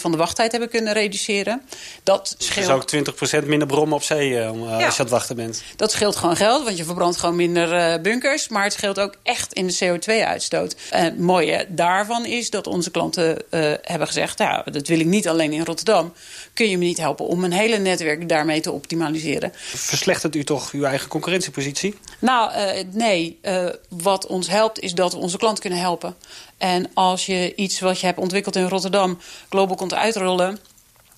van 0.00 0.10
de 0.10 0.16
wachttijd 0.16 0.50
hebben 0.50 0.68
kunnen 0.68 0.92
reduceren. 0.92 1.62
Dat 2.02 2.34
scheelt... 2.38 2.90
Dus 2.90 2.96
ook 2.96 3.42
20% 3.42 3.46
minder 3.46 3.68
brommen 3.68 3.96
op 3.96 4.02
zee 4.02 4.30
uh, 4.30 4.48
als 4.48 4.56
je 4.56 4.84
aan 4.84 4.92
het 4.96 5.10
wachten 5.10 5.36
bent. 5.36 5.62
Dat 5.76 5.92
scheelt 5.92 6.16
gewoon 6.16 6.36
geld, 6.36 6.64
want 6.64 6.76
je 6.76 6.84
verbrandt 6.84 7.16
gewoon 7.16 7.36
minder 7.36 7.72
uh, 7.72 8.02
bunkers. 8.02 8.48
Maar 8.48 8.64
het 8.64 8.72
scheelt 8.72 9.00
ook 9.00 9.14
echt 9.22 9.52
in 9.52 9.66
de 9.66 9.76
CO2-uitstoot. 9.84 10.76
En 10.90 11.04
het 11.04 11.18
mooie 11.18 11.66
daarvan 11.68 12.26
is 12.26 12.50
dat 12.50 12.66
onze 12.66 12.90
klanten 12.90 13.36
uh, 13.50 13.72
hebben 13.82 14.06
gezegd... 14.06 14.38
ja, 14.38 14.64
dat 14.70 14.86
wil 14.86 15.00
ik 15.00 15.06
niet 15.06 15.28
alleen 15.28 15.52
in 15.52 15.64
Rotterdam. 15.64 16.12
Kun 16.52 16.68
je 16.68 16.78
me 16.78 16.84
niet 16.84 16.98
helpen 16.98 17.26
om 17.26 17.44
een 17.44 17.52
hele 17.52 17.78
netwerk 17.78 18.28
daarmee 18.28 18.60
te 18.60 18.72
optimaliseren. 18.72 19.52
Verslechtert 19.54 20.34
u 20.34 20.44
toch 20.44 20.72
uw 20.72 20.84
eigen 20.84 21.08
concurrentiepositie? 21.08 21.94
Nou, 22.18 22.52
nee. 22.90 23.38
wat 23.88 24.26
ons 24.26 24.48
helpt 24.48 24.80
is 24.80 24.94
dat 24.94 25.12
we 25.12 25.18
onze 25.18 25.36
klant 25.36 25.58
kunnen 25.58 25.78
helpen. 25.78 26.16
En 26.64 26.90
als 26.94 27.26
je 27.26 27.54
iets 27.54 27.80
wat 27.80 28.00
je 28.00 28.06
hebt 28.06 28.18
ontwikkeld 28.18 28.56
in 28.56 28.68
Rotterdam 28.68 29.18
global 29.48 29.76
komt 29.76 29.94
uitrollen 29.94 30.58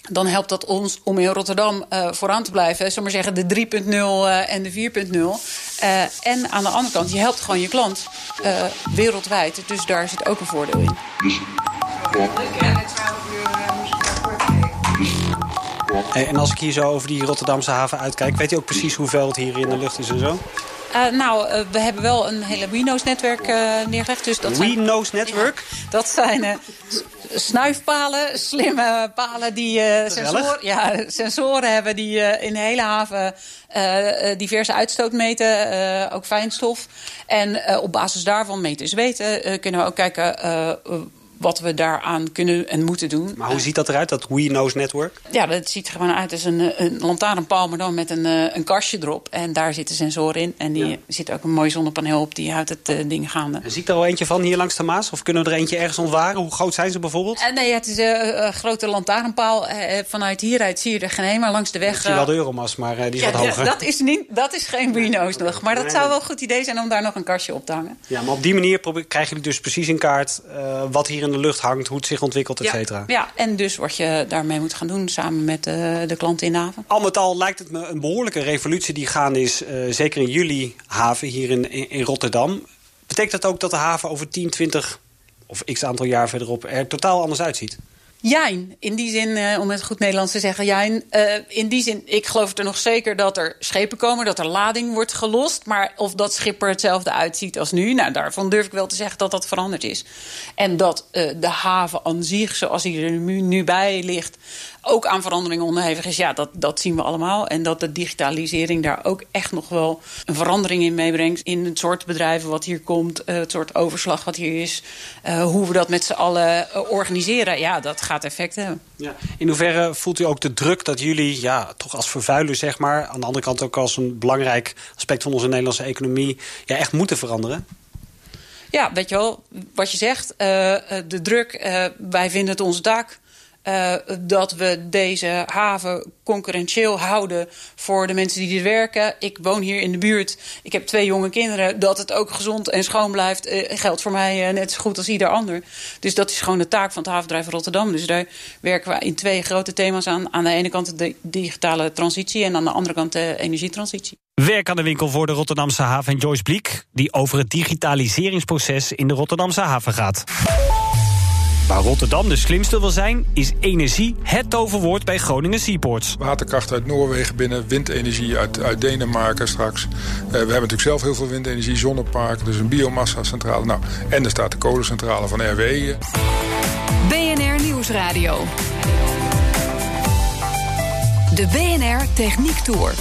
dan 0.09 0.27
helpt 0.27 0.49
dat 0.49 0.65
ons 0.65 1.01
om 1.05 1.19
in 1.19 1.27
Rotterdam 1.27 1.85
uh, 1.91 2.13
vooraan 2.13 2.43
te 2.43 2.51
blijven. 2.51 2.93
Zeg 2.93 3.03
maar 3.03 3.13
zeggen, 3.13 3.35
de 3.35 3.67
3.0 3.83 3.89
uh, 3.89 4.53
en 4.53 4.63
de 4.63 4.73
4.0. 4.73 5.13
Uh, 5.13 6.03
en 6.23 6.51
aan 6.51 6.63
de 6.63 6.69
andere 6.69 6.93
kant, 6.93 7.13
je 7.13 7.19
helpt 7.19 7.41
gewoon 7.41 7.61
je 7.61 7.69
klant 7.69 8.07
wereldwijd. 8.95 9.63
Dus 9.67 9.87
daar 9.87 10.09
zit 10.09 10.27
ook 10.27 10.41
een 10.41 10.47
voordeel 10.47 10.81
in. 10.81 10.97
En 16.13 16.37
als 16.37 16.51
ik 16.51 16.59
hier 16.59 16.73
zo 16.73 16.83
over 16.83 17.09
die 17.09 17.25
Rotterdamse 17.25 17.71
haven 17.71 17.99
uitkijk... 17.99 18.37
weet 18.37 18.53
u 18.53 18.57
ook 18.57 18.65
precies 18.65 18.95
hoeveel 18.95 19.27
het 19.27 19.37
hier 19.37 19.59
in 19.59 19.69
de 19.69 19.79
lucht 19.79 19.99
is 19.99 20.09
en 20.09 20.19
zo? 20.19 20.39
Uh, 20.97 21.11
nou, 21.11 21.49
uh, 21.49 21.61
we 21.71 21.79
hebben 21.79 22.03
wel 22.03 22.29
een 22.29 22.43
hele 22.43 22.69
WeNose-netwerk 22.69 23.49
uh, 23.49 23.87
neergelegd. 23.87 24.25
Dus 24.25 24.41
dat? 24.41 24.57
Ja, 25.81 25.91
dat 25.91 26.09
zijn 26.09 26.59
snuifpalen, 27.35 28.39
slimme 28.39 29.13
palen 29.15 29.55
die 29.55 29.81
sensoren, 30.07 30.59
ja, 30.61 30.93
sensoren 31.07 31.73
hebben... 31.73 31.97
die 31.97 32.39
in 32.41 32.53
de 32.53 32.59
hele 32.59 32.83
haven 32.83 33.35
diverse 34.37 34.75
uitstoot 34.75 35.13
meten, 35.13 36.11
ook 36.13 36.25
fijnstof. 36.25 36.87
En 37.27 37.79
op 37.81 37.93
basis 37.93 38.25
daarvan 38.25 38.61
meten 38.61 38.89
ze 38.89 38.97
weten, 38.97 39.61
kunnen 39.61 39.81
we 39.81 39.87
ook 39.87 39.95
kijken 39.95 40.37
wat 41.39 41.61
we 41.61 41.75
daaraan 41.75 42.33
kunnen 42.33 42.69
en 42.69 42.85
moeten 42.85 43.09
doen. 43.09 43.35
Maar 43.37 43.51
hoe 43.51 43.61
ziet 43.61 43.75
dat 43.75 43.89
eruit, 43.89 44.09
dat 44.09 44.27
WeNose 44.29 44.77
network? 44.77 45.21
Ja, 45.31 45.47
dat 45.47 45.71
ziet 45.71 45.87
er 45.87 45.93
gewoon 45.93 46.13
uit 46.13 46.33
als 46.33 46.45
een, 46.45 46.73
een 46.85 46.99
lantaarnpaal, 46.99 47.69
maar 47.69 47.79
dan 47.79 47.95
met 47.95 48.11
een, 48.11 48.27
eh, 48.27 48.57
een 48.57 48.65
kastje 48.65 48.99
erop. 49.01 49.29
En 49.31 49.53
daar 49.53 49.75
zitten 49.75 49.95
sensoren 49.95 50.41
in. 50.41 50.55
En 50.57 50.73
die 50.73 50.87
ja. 50.87 50.97
zit 51.07 51.33
ook 51.33 51.45
een 51.45 51.53
mooi 51.53 51.71
zonnepaneel 51.71 52.21
op, 52.21 52.35
die 52.35 52.53
houdt 52.53 52.69
het 52.69 52.89
uh, 52.89 53.09
ding 53.09 53.31
gaande. 53.31 53.61
En 53.63 53.71
zie 53.71 53.83
ik 53.83 53.89
er 53.89 53.95
al 53.95 54.07
eentje 54.07 54.27
van 54.27 54.43
hier 54.43 54.57
langs 54.57 54.77
de 54.77 54.83
Maas? 54.83 55.11
Of 55.11 55.23
kunnen 55.23 55.45
we 55.45 55.51
er 55.51 55.57
eentje 55.57 55.77
ergens 55.77 55.99
ontwaren? 55.99 56.41
Hoe 56.41 56.53
groot 56.53 56.75
zijn 56.75 56.91
ze 56.91 56.99
bijvoorbeeld? 56.99 57.41
Uh, 57.41 57.53
nee, 57.55 57.73
het 57.73 57.87
is 57.87 57.99
een 57.99 58.53
grote 58.53 58.87
lantaarnpaal. 58.87 59.67
vanuit 60.07 60.41
hieruit 60.41 60.79
zie 60.79 60.93
je 60.93 60.99
er 60.99 61.11
geen 61.11 61.41
maar 61.41 61.53
langs 61.53 61.71
de 61.71 61.79
weg... 61.79 61.95
Ik 61.95 62.01
zie 62.01 62.15
wel 62.15 62.25
de 62.25 62.33
Euromas, 62.33 62.77
maar 62.77 62.97
die 62.97 63.11
is 63.11 63.21
ja, 63.21 63.31
wat 63.31 63.41
hoger. 63.41 63.65
Dat 63.65 63.83
is, 63.83 64.01
niet, 64.01 64.23
dat 64.29 64.55
is 64.55 64.67
geen 64.67 64.93
WeNose 64.93 65.43
nog. 65.43 65.63
Maar 65.63 65.75
dat 65.75 65.91
zou 65.93 66.09
wel 66.09 66.17
een 66.17 66.25
goed 66.25 66.41
idee 66.41 66.65
zijn 66.65 66.79
om 66.79 66.89
daar 66.89 67.03
nog 67.03 67.15
een 67.15 67.25
kastje 67.25 67.55
op 67.55 67.67
te 67.67 67.73
hangen. 67.73 67.99
Ja, 68.07 68.23
maar 68.23 68.35
op 68.35 68.43
die 68.43 68.55
manier 68.55 68.81
krijgen 69.09 69.29
jullie 69.29 69.43
dus 69.43 69.61
precies 69.61 69.89
in 69.89 69.99
kaart... 69.99 70.41
wat 70.91 71.07
hier 71.07 71.23
in 71.27 71.33
de 71.33 71.39
lucht 71.39 71.61
hangt, 71.61 71.89
hoe 71.89 72.05
zich 72.07 72.23
ontwikkelt, 72.23 72.61
et 72.61 72.69
cetera. 72.69 72.99
Ja, 72.99 73.05
ja, 73.07 73.31
en 73.35 73.57
dus 73.57 73.77
wat 73.77 73.97
je 73.97 74.25
daarmee 74.29 74.61
moet 74.61 74.75
gaan 74.75 74.87
doen 74.87 75.09
samen 75.09 75.45
met 75.45 75.67
uh, 75.67 75.75
de 76.07 76.17
klanten 76.17 76.47
in 76.47 76.53
de 76.53 76.59
haven. 76.59 76.85
Al 76.87 77.01
met 77.01 77.17
al 77.17 77.37
lijkt 77.37 77.59
het 77.59 77.71
me 77.71 77.87
een 77.87 78.01
behoorlijke 78.01 78.41
revolutie 78.41 78.95
die 78.95 79.07
gaande 79.07 79.41
is... 79.41 79.63
Uh, 79.63 79.93
zeker 79.93 80.21
in 80.21 80.31
jullie 80.31 80.77
haven 80.87 81.29
hier 81.29 81.51
in, 81.51 81.71
in, 81.71 81.91
in, 81.91 82.03
Rotterdam. 82.03 82.67
Betekent 83.07 83.43
dat 83.43 83.53
ook 83.53 83.61
dat 83.61 83.71
de 83.71 83.77
haven 83.77 84.11
over 84.11 84.29
10, 84.29 84.51
20 84.51 85.01
of 85.47 85.65
x 85.65 85.85
aantal 85.85 86.07
jaar 86.07 86.29
verderop... 86.29 86.65
er 86.65 86.87
totaal 86.87 87.21
anders 87.21 87.41
uitziet? 87.41 87.79
Jijn, 88.29 88.77
in 88.79 88.95
die 88.95 89.11
zin, 89.11 89.29
uh, 89.29 89.61
om 89.61 89.71
het 89.71 89.83
goed 89.83 89.99
Nederlands 89.99 90.33
te 90.33 90.41
zeggen, 90.41 90.65
jijn. 90.65 91.05
Uh, 91.11 91.23
in 91.49 91.69
die 91.69 91.83
zin, 91.83 92.03
ik 92.05 92.27
geloof 92.27 92.59
er 92.59 92.65
nog 92.65 92.77
zeker 92.77 93.17
dat 93.17 93.37
er 93.37 93.57
schepen 93.59 93.99
komen, 93.99 94.25
dat 94.25 94.39
er 94.39 94.47
lading 94.47 94.95
wordt 94.95 95.13
gelost. 95.13 95.67
Maar 95.67 95.93
of 95.97 96.15
dat 96.15 96.35
schip 96.35 96.63
er 96.63 96.69
hetzelfde 96.69 97.13
uitziet 97.13 97.59
als 97.59 97.73
nu, 97.73 97.95
nou, 97.95 98.13
daarvan 98.13 98.49
durf 98.49 98.67
ik 98.67 98.73
wel 98.73 98.87
te 98.87 98.95
zeggen 98.95 99.19
dat 99.19 99.31
dat 99.31 99.47
veranderd 99.47 99.85
is. 99.85 100.05
En 100.55 100.77
dat 100.77 101.07
uh, 101.13 101.31
de 101.41 101.49
haven 101.49 102.01
aan 102.05 102.23
zich, 102.23 102.57
zoals 102.57 102.83
hij 102.83 103.03
er 103.03 103.11
nu, 103.11 103.41
nu 103.41 103.65
bij 103.65 104.03
ligt, 104.03 104.37
ook 104.83 105.07
aan 105.07 105.23
veranderingen 105.23 105.65
onderhevig 105.65 106.05
is. 106.05 106.17
Ja, 106.17 106.33
dat, 106.33 106.49
dat 106.53 106.81
zien 106.81 106.97
we 106.97 107.03
allemaal. 107.03 107.47
En 107.47 107.63
dat 107.63 107.81
de 107.81 107.93
digitalisering 107.93 108.83
daar 108.83 109.05
ook 109.05 109.25
echt 109.31 109.53
nog 109.53 109.69
wel 109.69 110.01
een 110.25 110.35
verandering 110.35 110.83
in 110.83 110.95
meebrengt. 110.95 111.41
In 111.41 111.65
het 111.65 111.79
soort 111.79 112.07
bedrijven 112.07 112.51
wat 112.51 112.65
hier 112.65 112.81
komt, 112.81 113.23
het 113.25 113.51
soort 113.51 113.75
overslag 113.75 114.25
wat 114.25 114.37
hier 114.37 114.63
is. 114.63 114.83
Hoe 115.43 115.67
we 115.67 115.73
dat 115.73 115.89
met 115.89 116.05
z'n 116.05 116.13
allen 116.13 116.69
organiseren. 116.91 117.59
Ja, 117.59 117.81
dat 117.81 118.03
gaat 118.03 118.16
effect 118.25 118.55
hebben. 118.55 118.81
Ja. 118.97 119.15
In 119.39 119.49
hoeverre 119.49 119.95
voelt 119.95 120.19
u 120.19 120.25
ook 120.25 120.41
de 120.41 120.55
druk 120.55 120.85
dat 120.85 121.01
jullie, 121.01 121.41
ja, 121.41 121.73
toch 121.77 121.97
als 121.97 122.11
vervuiler 122.11 122.55
zeg 122.55 122.79
maar... 122.79 123.07
aan 123.07 123.21
de 123.21 123.27
andere 123.27 123.45
kant 123.45 123.63
ook 123.63 123.77
als 123.77 123.97
een 123.97 124.19
belangrijk 124.19 124.75
aspect 124.97 125.23
van 125.23 125.33
onze 125.33 125.49
Nederlandse 125.49 125.83
economie... 125.83 126.39
Ja, 126.65 126.77
echt 126.77 126.93
moeten 126.93 127.17
veranderen? 127.17 127.67
Ja, 128.71 128.93
weet 128.93 129.09
je 129.09 129.15
wel, 129.15 129.43
wat 129.75 129.91
je 129.91 129.97
zegt, 129.97 130.35
de 130.37 131.21
druk, 131.23 131.69
wij 132.11 132.31
vinden 132.31 132.51
het 132.51 132.61
onze 132.61 132.81
taak... 132.81 133.19
Uh, 133.69 133.95
dat 134.21 134.53
we 134.53 134.87
deze 134.91 135.43
haven 135.47 136.13
concurrentieel 136.25 137.01
houden 137.01 137.49
voor 137.75 138.07
de 138.07 138.15
mensen 138.15 138.41
die 138.41 138.49
hier 138.49 138.63
werken. 138.63 139.15
Ik 139.19 139.39
woon 139.43 139.63
hier 139.63 139.81
in 139.81 139.93
de 139.93 139.99
buurt. 139.99 140.39
Ik 140.63 140.73
heb 140.73 140.87
twee 140.87 141.07
jonge 141.07 141.31
kinderen. 141.31 141.81
Dat 141.81 141.99
het 141.99 142.13
ook 142.13 142.31
gezond 142.31 142.71
en 142.71 142.85
schoon 142.85 143.11
blijft 143.11 143.47
uh, 143.47 143.63
geldt 143.69 144.03
voor 144.03 144.13
mij 144.13 144.49
uh, 144.49 144.55
net 144.55 144.73
zo 144.73 144.81
goed 144.81 144.99
als 144.99 145.09
ieder 145.09 145.29
ander. 145.29 145.63
Dus 146.01 146.15
dat 146.15 146.31
is 146.31 146.41
gewoon 146.41 146.59
de 146.59 146.69
taak 146.69 146.93
van 146.93 147.03
het 147.03 147.13
havenbedrijf 147.13 147.49
Rotterdam. 147.49 147.93
Dus 147.93 148.07
daar 148.07 148.25
werken 148.61 148.93
we 148.93 148.99
in 148.99 149.15
twee 149.15 149.43
grote 149.43 149.73
thema's 149.73 150.07
aan. 150.07 150.33
Aan 150.33 150.45
de 150.45 150.51
ene 150.51 150.69
kant 150.69 150.99
de 150.99 151.15
digitale 151.23 151.93
transitie 151.93 152.45
en 152.45 152.57
aan 152.57 152.65
de 152.65 152.71
andere 152.71 152.95
kant 152.95 153.13
de 153.13 153.37
energietransitie. 153.39 154.19
Werk 154.35 154.69
aan 154.69 154.77
de 154.77 154.83
winkel 154.83 155.09
voor 155.09 155.27
de 155.27 155.33
Rotterdamse 155.33 155.83
haven 155.83 156.13
en 156.13 156.19
Joyce 156.19 156.43
Bliek... 156.43 156.85
die 156.93 157.13
over 157.13 157.39
het 157.39 157.51
digitaliseringsproces 157.51 158.93
in 158.93 159.09
de 159.09 159.15
Rotterdamse 159.15 159.61
haven 159.61 159.93
gaat. 159.93 160.25
Waar 161.67 161.83
Rotterdam 161.83 162.29
de 162.29 162.37
slimste 162.37 162.81
wil 162.81 162.91
zijn, 162.91 163.27
is 163.33 163.53
energie 163.61 164.15
het 164.23 164.51
toverwoord 164.51 165.05
bij 165.05 165.19
Groningen 165.19 165.61
Seaports. 165.61 166.17
Waterkracht 166.19 166.73
uit 166.73 166.87
Noorwegen 166.87 167.37
binnen, 167.37 167.69
windenergie 167.69 168.37
uit, 168.37 168.63
uit 168.63 168.81
Denemarken 168.81 169.49
straks. 169.49 169.83
Uh, 169.85 170.31
we 170.31 170.37
hebben 170.37 170.53
natuurlijk 170.53 170.81
zelf 170.81 171.03
heel 171.03 171.15
veel 171.15 171.29
windenergie, 171.29 171.77
zonnepark, 171.77 172.45
dus 172.45 172.57
een 172.57 172.69
biomassa-centrale. 172.69 173.65
Nou, 173.65 173.81
en 174.09 174.25
er 174.25 174.31
staat 174.31 174.51
de 174.51 174.57
kolencentrale 174.57 175.29
van 175.29 175.43
RWE. 175.43 175.97
BNR 177.09 177.63
Nieuwsradio. 177.63 178.45
De 181.35 181.47
BNR 181.47 182.07
Techniek 182.15 182.59
Tour. 182.59 182.95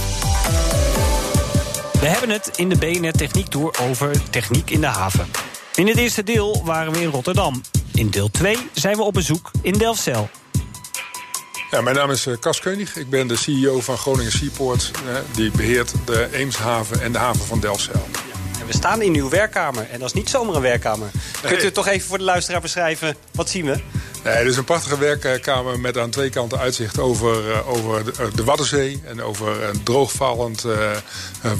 We 2.00 2.06
hebben 2.06 2.30
het 2.30 2.50
in 2.56 2.68
de 2.68 2.76
BNR 2.76 3.12
Techniek 3.12 3.46
Tour 3.46 3.74
over 3.82 4.30
techniek 4.30 4.70
in 4.70 4.80
de 4.80 4.86
haven. 4.86 5.26
In 5.74 5.86
het 5.86 5.96
eerste 5.96 6.22
deel 6.22 6.62
waren 6.64 6.92
we 6.92 7.00
in 7.00 7.10
Rotterdam. 7.10 7.62
In 7.96 8.10
deel 8.10 8.30
2 8.30 8.56
zijn 8.72 8.96
we 8.96 9.02
op 9.02 9.14
bezoek 9.14 9.50
in 9.62 9.72
Delfzijl. 9.72 10.30
Ja, 11.70 11.80
mijn 11.80 11.96
naam 11.96 12.10
is 12.10 12.26
Cas 12.40 12.60
Keunig. 12.60 12.96
Ik 12.96 13.10
ben 13.10 13.26
de 13.26 13.36
CEO 13.36 13.80
van 13.80 13.96
Groningen 13.96 14.32
Seaport. 14.32 14.90
Die 15.34 15.50
beheert 15.50 15.92
de 16.04 16.28
Eemshaven 16.32 17.00
en 17.00 17.12
de 17.12 17.18
haven 17.18 17.46
van 17.46 17.60
Delfzijl. 17.60 18.08
En 18.60 18.66
we 18.66 18.72
staan 18.72 19.02
in 19.02 19.14
uw 19.14 19.28
werkkamer. 19.28 19.86
En 19.90 19.98
dat 19.98 20.08
is 20.08 20.14
niet 20.14 20.30
zomaar 20.30 20.54
een 20.54 20.62
werkkamer. 20.62 21.10
Kunt 21.42 21.64
u 21.64 21.72
toch 21.72 21.86
even 21.86 22.08
voor 22.08 22.18
de 22.18 22.24
luisteraar 22.24 22.60
beschrijven? 22.60 23.16
Wat 23.32 23.50
zien 23.50 23.64
we? 23.64 23.80
Nee, 24.26 24.34
het 24.34 24.46
is 24.46 24.56
een 24.56 24.64
prachtige 24.64 24.98
werkkamer 24.98 25.80
met 25.80 25.98
aan 25.98 26.10
twee 26.10 26.30
kanten 26.30 26.58
uitzicht 26.58 26.98
over, 26.98 27.48
uh, 27.48 27.68
over 27.68 28.04
de, 28.04 28.12
uh, 28.20 28.26
de, 28.34 28.44
Waddenzee. 28.44 29.02
En 29.04 29.22
over 29.22 29.62
een 29.62 29.82
droogvallend 29.82 30.64
uh, 30.64 30.90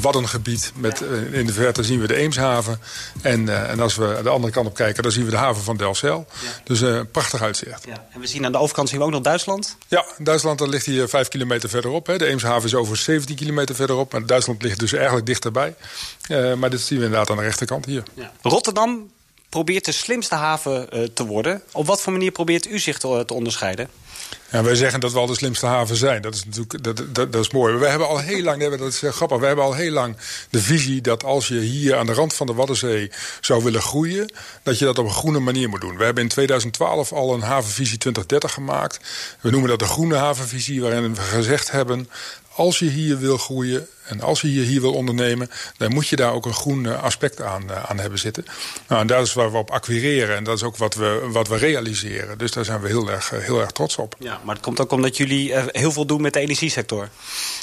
waddengebied. 0.01 0.71
Met, 0.75 1.01
in 1.31 1.45
de 1.45 1.53
verte 1.53 1.83
zien 1.83 1.99
we 1.99 2.07
de 2.07 2.15
Eemshaven. 2.15 2.79
En, 3.21 3.69
en 3.69 3.79
als 3.79 3.95
we 3.95 4.19
de 4.23 4.29
andere 4.29 4.53
kant 4.53 4.67
op 4.67 4.73
kijken, 4.73 5.03
dan 5.03 5.11
zien 5.11 5.25
we 5.25 5.31
de 5.31 5.37
haven 5.37 5.63
van 5.63 5.77
Delfzijl. 5.77 6.27
Ja. 6.43 6.49
Dus 6.63 6.81
een 6.81 7.11
prachtig 7.11 7.41
uitzicht. 7.41 7.85
Ja. 7.85 8.07
En 8.13 8.19
we 8.19 8.27
zien 8.27 8.45
aan 8.45 8.51
de 8.51 8.57
overkant 8.57 8.89
zien 8.89 8.99
we 8.99 9.05
ook 9.05 9.11
nog 9.11 9.21
Duitsland? 9.21 9.77
Ja, 9.87 10.05
Duitsland 10.17 10.59
dat 10.59 10.67
ligt 10.67 10.85
hier 10.85 11.09
vijf 11.09 11.27
kilometer 11.27 11.69
verderop. 11.69 12.07
Hè. 12.07 12.17
De 12.17 12.25
Eemshaven 12.25 12.63
is 12.63 12.75
over 12.75 12.97
17 12.97 13.35
kilometer 13.35 13.75
verderop. 13.75 14.11
Maar 14.11 14.25
Duitsland 14.25 14.61
ligt 14.61 14.79
dus 14.79 14.93
eigenlijk 14.93 15.25
dichterbij. 15.25 15.75
maar 16.57 16.69
dit 16.69 16.81
zien 16.81 16.97
we 16.97 17.05
inderdaad 17.05 17.29
aan 17.29 17.37
de 17.37 17.43
rechterkant 17.43 17.85
hier. 17.85 18.03
Ja. 18.13 18.31
Rotterdam 18.41 19.09
probeert 19.49 19.85
de 19.85 19.91
slimste 19.91 20.35
haven 20.35 20.87
uh, 20.93 21.03
te 21.13 21.25
worden. 21.25 21.61
Op 21.71 21.85
wat 21.85 22.01
voor 22.01 22.11
manier 22.11 22.31
probeert 22.31 22.67
u 22.67 22.79
zich 22.79 22.97
te, 22.97 23.23
te 23.25 23.33
onderscheiden? 23.33 23.89
Ja, 24.51 24.63
wij 24.63 24.75
zeggen 24.75 24.99
dat 24.99 25.11
we 25.11 25.19
al 25.19 25.25
de 25.25 25.35
slimste 25.35 25.65
haven 25.65 25.95
zijn. 25.95 26.21
Dat 26.21 26.33
is 26.33 26.45
natuurlijk 26.45 26.83
dat, 26.83 26.97
dat, 26.97 27.31
dat 27.31 27.45
is 27.45 27.51
mooi. 27.51 27.75
We 27.75 27.87
hebben 27.87 28.07
al 28.07 28.19
heel 28.19 28.43
lang, 28.43 28.77
dat 28.77 28.81
is 28.81 29.01
grappig, 29.05 29.39
we 29.39 29.45
hebben 29.45 29.65
al 29.65 29.73
heel 29.73 29.91
lang 29.91 30.17
de 30.49 30.61
visie 30.61 31.01
dat 31.01 31.23
als 31.23 31.47
je 31.47 31.59
hier 31.59 31.95
aan 31.95 32.05
de 32.05 32.13
rand 32.13 32.33
van 32.33 32.47
de 32.47 32.53
Waddenzee 32.53 33.11
zou 33.41 33.63
willen 33.63 33.81
groeien, 33.81 34.33
dat 34.63 34.79
je 34.79 34.85
dat 34.85 34.97
op 34.97 35.05
een 35.05 35.11
groene 35.11 35.39
manier 35.39 35.69
moet 35.69 35.81
doen. 35.81 35.97
We 35.97 36.03
hebben 36.03 36.23
in 36.23 36.29
2012 36.29 37.13
al 37.13 37.33
een 37.33 37.41
havenvisie 37.41 37.97
2030 37.97 38.53
gemaakt. 38.53 38.99
We 39.41 39.49
noemen 39.49 39.69
dat 39.69 39.79
de 39.79 39.85
groene 39.85 40.15
havenvisie, 40.15 40.81
waarin 40.81 41.15
we 41.15 41.21
gezegd 41.21 41.71
hebben 41.71 42.09
als 42.55 42.79
je 42.79 42.89
hier 42.89 43.19
wil 43.19 43.37
groeien 43.37 43.87
en 44.07 44.21
als 44.21 44.41
je 44.41 44.47
hier, 44.47 44.63
hier 44.63 44.81
wil 44.81 44.93
ondernemen... 44.93 45.49
dan 45.77 45.93
moet 45.93 46.07
je 46.07 46.15
daar 46.15 46.33
ook 46.33 46.45
een 46.45 46.53
groen 46.53 47.01
aspect 47.01 47.41
aan, 47.41 47.71
aan 47.87 47.99
hebben 47.99 48.19
zitten. 48.19 48.45
Nou, 48.87 49.01
en 49.01 49.07
dat 49.07 49.25
is 49.25 49.33
waar 49.33 49.51
we 49.51 49.57
op 49.57 49.71
acquireren 49.71 50.35
en 50.35 50.43
dat 50.43 50.55
is 50.55 50.63
ook 50.63 50.77
wat 50.77 50.95
we, 50.95 51.27
wat 51.31 51.47
we 51.47 51.57
realiseren. 51.57 52.37
Dus 52.37 52.51
daar 52.51 52.65
zijn 52.65 52.81
we 52.81 52.87
heel 52.87 53.09
erg, 53.09 53.29
heel 53.29 53.59
erg 53.59 53.71
trots 53.71 53.97
op. 53.97 54.15
Ja, 54.19 54.41
maar 54.43 54.55
het 54.55 54.63
komt 54.63 54.79
ook 54.79 54.91
omdat 54.91 55.17
jullie 55.17 55.53
heel 55.71 55.91
veel 55.91 56.05
doen 56.05 56.21
met 56.21 56.33
de 56.33 56.39
energiesector. 56.39 57.09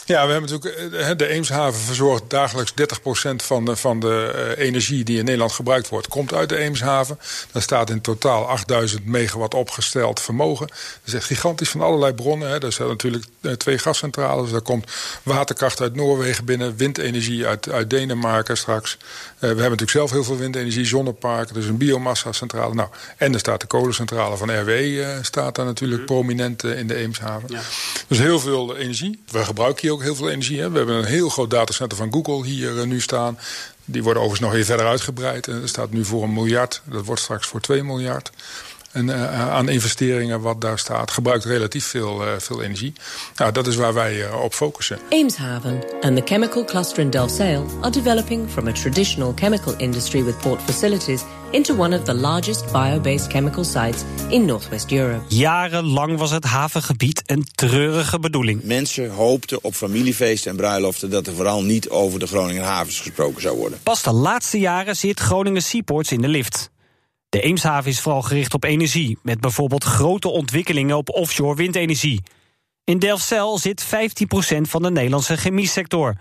Ja, 0.05 0.27
we 0.27 0.33
hebben 0.33 0.51
natuurlijk... 0.51 1.19
De 1.19 1.29
Eemshaven 1.29 1.81
verzorgt 1.81 2.23
dagelijks 2.29 2.73
30% 2.73 2.75
van 3.37 3.65
de, 3.65 3.77
van 3.77 4.01
de 4.01 4.55
energie 4.59 5.05
die 5.05 5.19
in 5.19 5.25
Nederland 5.25 5.53
gebruikt 5.53 5.89
wordt... 5.89 6.09
komt 6.09 6.35
uit 6.35 6.49
de 6.49 6.57
Eemshaven. 6.57 7.19
Daar 7.53 7.63
staat 7.63 7.91
in 7.91 8.01
totaal 8.01 8.49
8000 8.49 9.07
megawatt 9.07 9.55
opgesteld 9.55 10.21
vermogen. 10.21 10.67
Dat 10.67 10.77
is 11.05 11.15
echt 11.15 11.25
gigantisch 11.25 11.69
van 11.69 11.81
allerlei 11.81 12.13
bronnen. 12.13 12.49
Hè. 12.49 12.63
Er 12.63 12.73
zijn 12.73 12.89
natuurlijk 12.89 13.25
twee 13.57 13.79
gascentrales. 13.79 14.51
Daar 14.51 14.61
komt 14.61 14.91
waterkracht 15.23 15.81
uit 15.81 15.95
Noorwegen 15.95 16.34
binnen, 16.43 16.77
windenergie 16.77 17.47
uit, 17.47 17.71
uit 17.71 17.91
Denemarken 17.91 18.57
straks. 18.57 18.97
Uh, 19.01 19.41
we 19.41 19.47
hebben 19.47 19.63
natuurlijk 19.63 19.91
zelf 19.91 20.11
heel 20.11 20.25
veel 20.25 20.37
windenergie, 20.37 20.85
zonneparken, 20.85 21.55
dus 21.55 21.67
een 21.67 21.77
biomassa-centrale. 21.77 22.75
Nou, 22.75 22.89
en 23.17 23.33
er 23.33 23.39
staat 23.39 23.61
de 23.61 23.67
kolencentrale 23.67 24.37
van 24.37 24.61
RWE, 24.61 24.87
uh, 24.87 25.09
staat 25.23 25.55
daar 25.55 25.65
natuurlijk 25.65 26.01
mm. 26.01 26.07
prominent 26.07 26.65
uh, 26.65 26.79
in 26.79 26.87
de 26.87 26.95
Eemshaven. 26.95 27.49
Ja. 27.53 27.61
Dus 28.07 28.19
heel 28.19 28.41
veel 28.41 28.77
energie. 28.77 29.23
We 29.31 29.45
gebruiken 29.45 29.83
hier 29.83 29.93
ook 29.93 30.03
heel 30.03 30.15
veel 30.15 30.31
energie. 30.31 30.61
Hè. 30.61 30.71
We 30.71 30.77
hebben 30.77 30.97
een 30.97 31.05
heel 31.05 31.29
groot 31.29 31.51
datacenter 31.51 31.97
van 31.97 32.13
Google 32.13 32.47
hier 32.47 32.87
nu 32.87 33.01
staan. 33.01 33.39
Die 33.85 34.03
worden 34.03 34.23
overigens 34.23 34.49
nog 34.49 34.57
weer 34.57 34.69
verder 34.69 34.87
uitgebreid. 34.87 35.49
En 35.49 35.61
dat 35.61 35.69
staat 35.69 35.91
nu 35.91 36.05
voor 36.05 36.23
een 36.23 36.33
miljard. 36.33 36.83
Dat 36.85 37.05
wordt 37.05 37.21
straks 37.21 37.47
voor 37.47 37.61
2 37.61 37.83
miljard. 37.83 38.31
En, 38.95 39.09
uh, 39.09 39.51
aan 39.51 39.69
investeringen 39.69 40.41
wat 40.41 40.61
daar 40.61 40.79
staat. 40.79 41.11
Gebruikt 41.11 41.45
relatief 41.45 41.87
veel, 41.87 42.27
uh, 42.27 42.33
veel 42.39 42.63
energie. 42.63 42.93
Nou, 43.37 43.53
dat 43.53 43.67
is 43.67 43.77
waar 43.77 43.95
wij 43.95 44.15
uh, 44.15 44.43
op 44.43 44.55
focussen. 44.55 44.99
Eemshaven 45.09 45.83
and 46.01 46.17
the 46.17 46.23
chemical 46.25 46.65
cluster 46.65 46.99
in 46.99 47.11
Delfzijl 47.11 47.67
are 47.81 47.91
developing 47.91 48.51
from 48.51 48.67
a 48.67 48.73
traditional 48.73 49.33
chemical 49.37 49.75
industry 49.77 50.25
with 50.25 50.39
port 50.39 50.63
facilities 50.63 51.23
into 51.51 51.77
one 51.77 51.99
of 51.99 52.05
the 52.05 52.15
largest 52.15 52.73
bio-based 52.73 53.31
chemical 53.31 53.65
sites 53.65 54.03
in 54.29 54.45
Northwest 54.45 54.93
Europe. 54.93 55.23
Jarenlang 55.29 56.19
was 56.19 56.31
het 56.31 56.45
havengebied 56.45 57.23
een 57.27 57.47
treurige 57.55 58.19
bedoeling. 58.19 58.63
Mensen 58.63 59.11
hoopten 59.11 59.65
op 59.65 59.75
familiefeesten 59.75 60.51
en 60.51 60.57
bruiloften 60.57 61.11
dat 61.11 61.27
er 61.27 61.35
vooral 61.35 61.63
niet 61.63 61.89
over 61.89 62.19
de 62.19 62.27
Groningen 62.27 62.65
havens 62.65 63.01
gesproken 63.01 63.43
zou 63.43 63.57
worden. 63.57 63.79
Pas 63.83 64.03
de 64.03 64.13
laatste 64.13 64.59
jaren 64.59 64.97
zit 64.97 65.21
Groningen 65.21 65.63
Seaports 65.63 66.13
in 66.13 66.21
de 66.21 66.29
lift. 66.29 66.73
De 67.35 67.41
Eemshaven 67.41 67.91
is 67.91 68.01
vooral 68.01 68.23
gericht 68.23 68.55
op 68.55 68.65
energie, 68.65 69.19
met 69.23 69.41
bijvoorbeeld 69.41 69.85
grote 69.85 70.29
ontwikkelingen 70.29 70.97
op 70.97 71.11
offshore 71.11 71.57
windenergie. 71.57 72.23
In 72.85 72.99
Delfzijl 72.99 73.59
zit 73.59 73.85
15% 73.85 73.89
van 74.61 74.83
de 74.83 74.91
Nederlandse 74.91 75.37
chemiesector. 75.37 76.15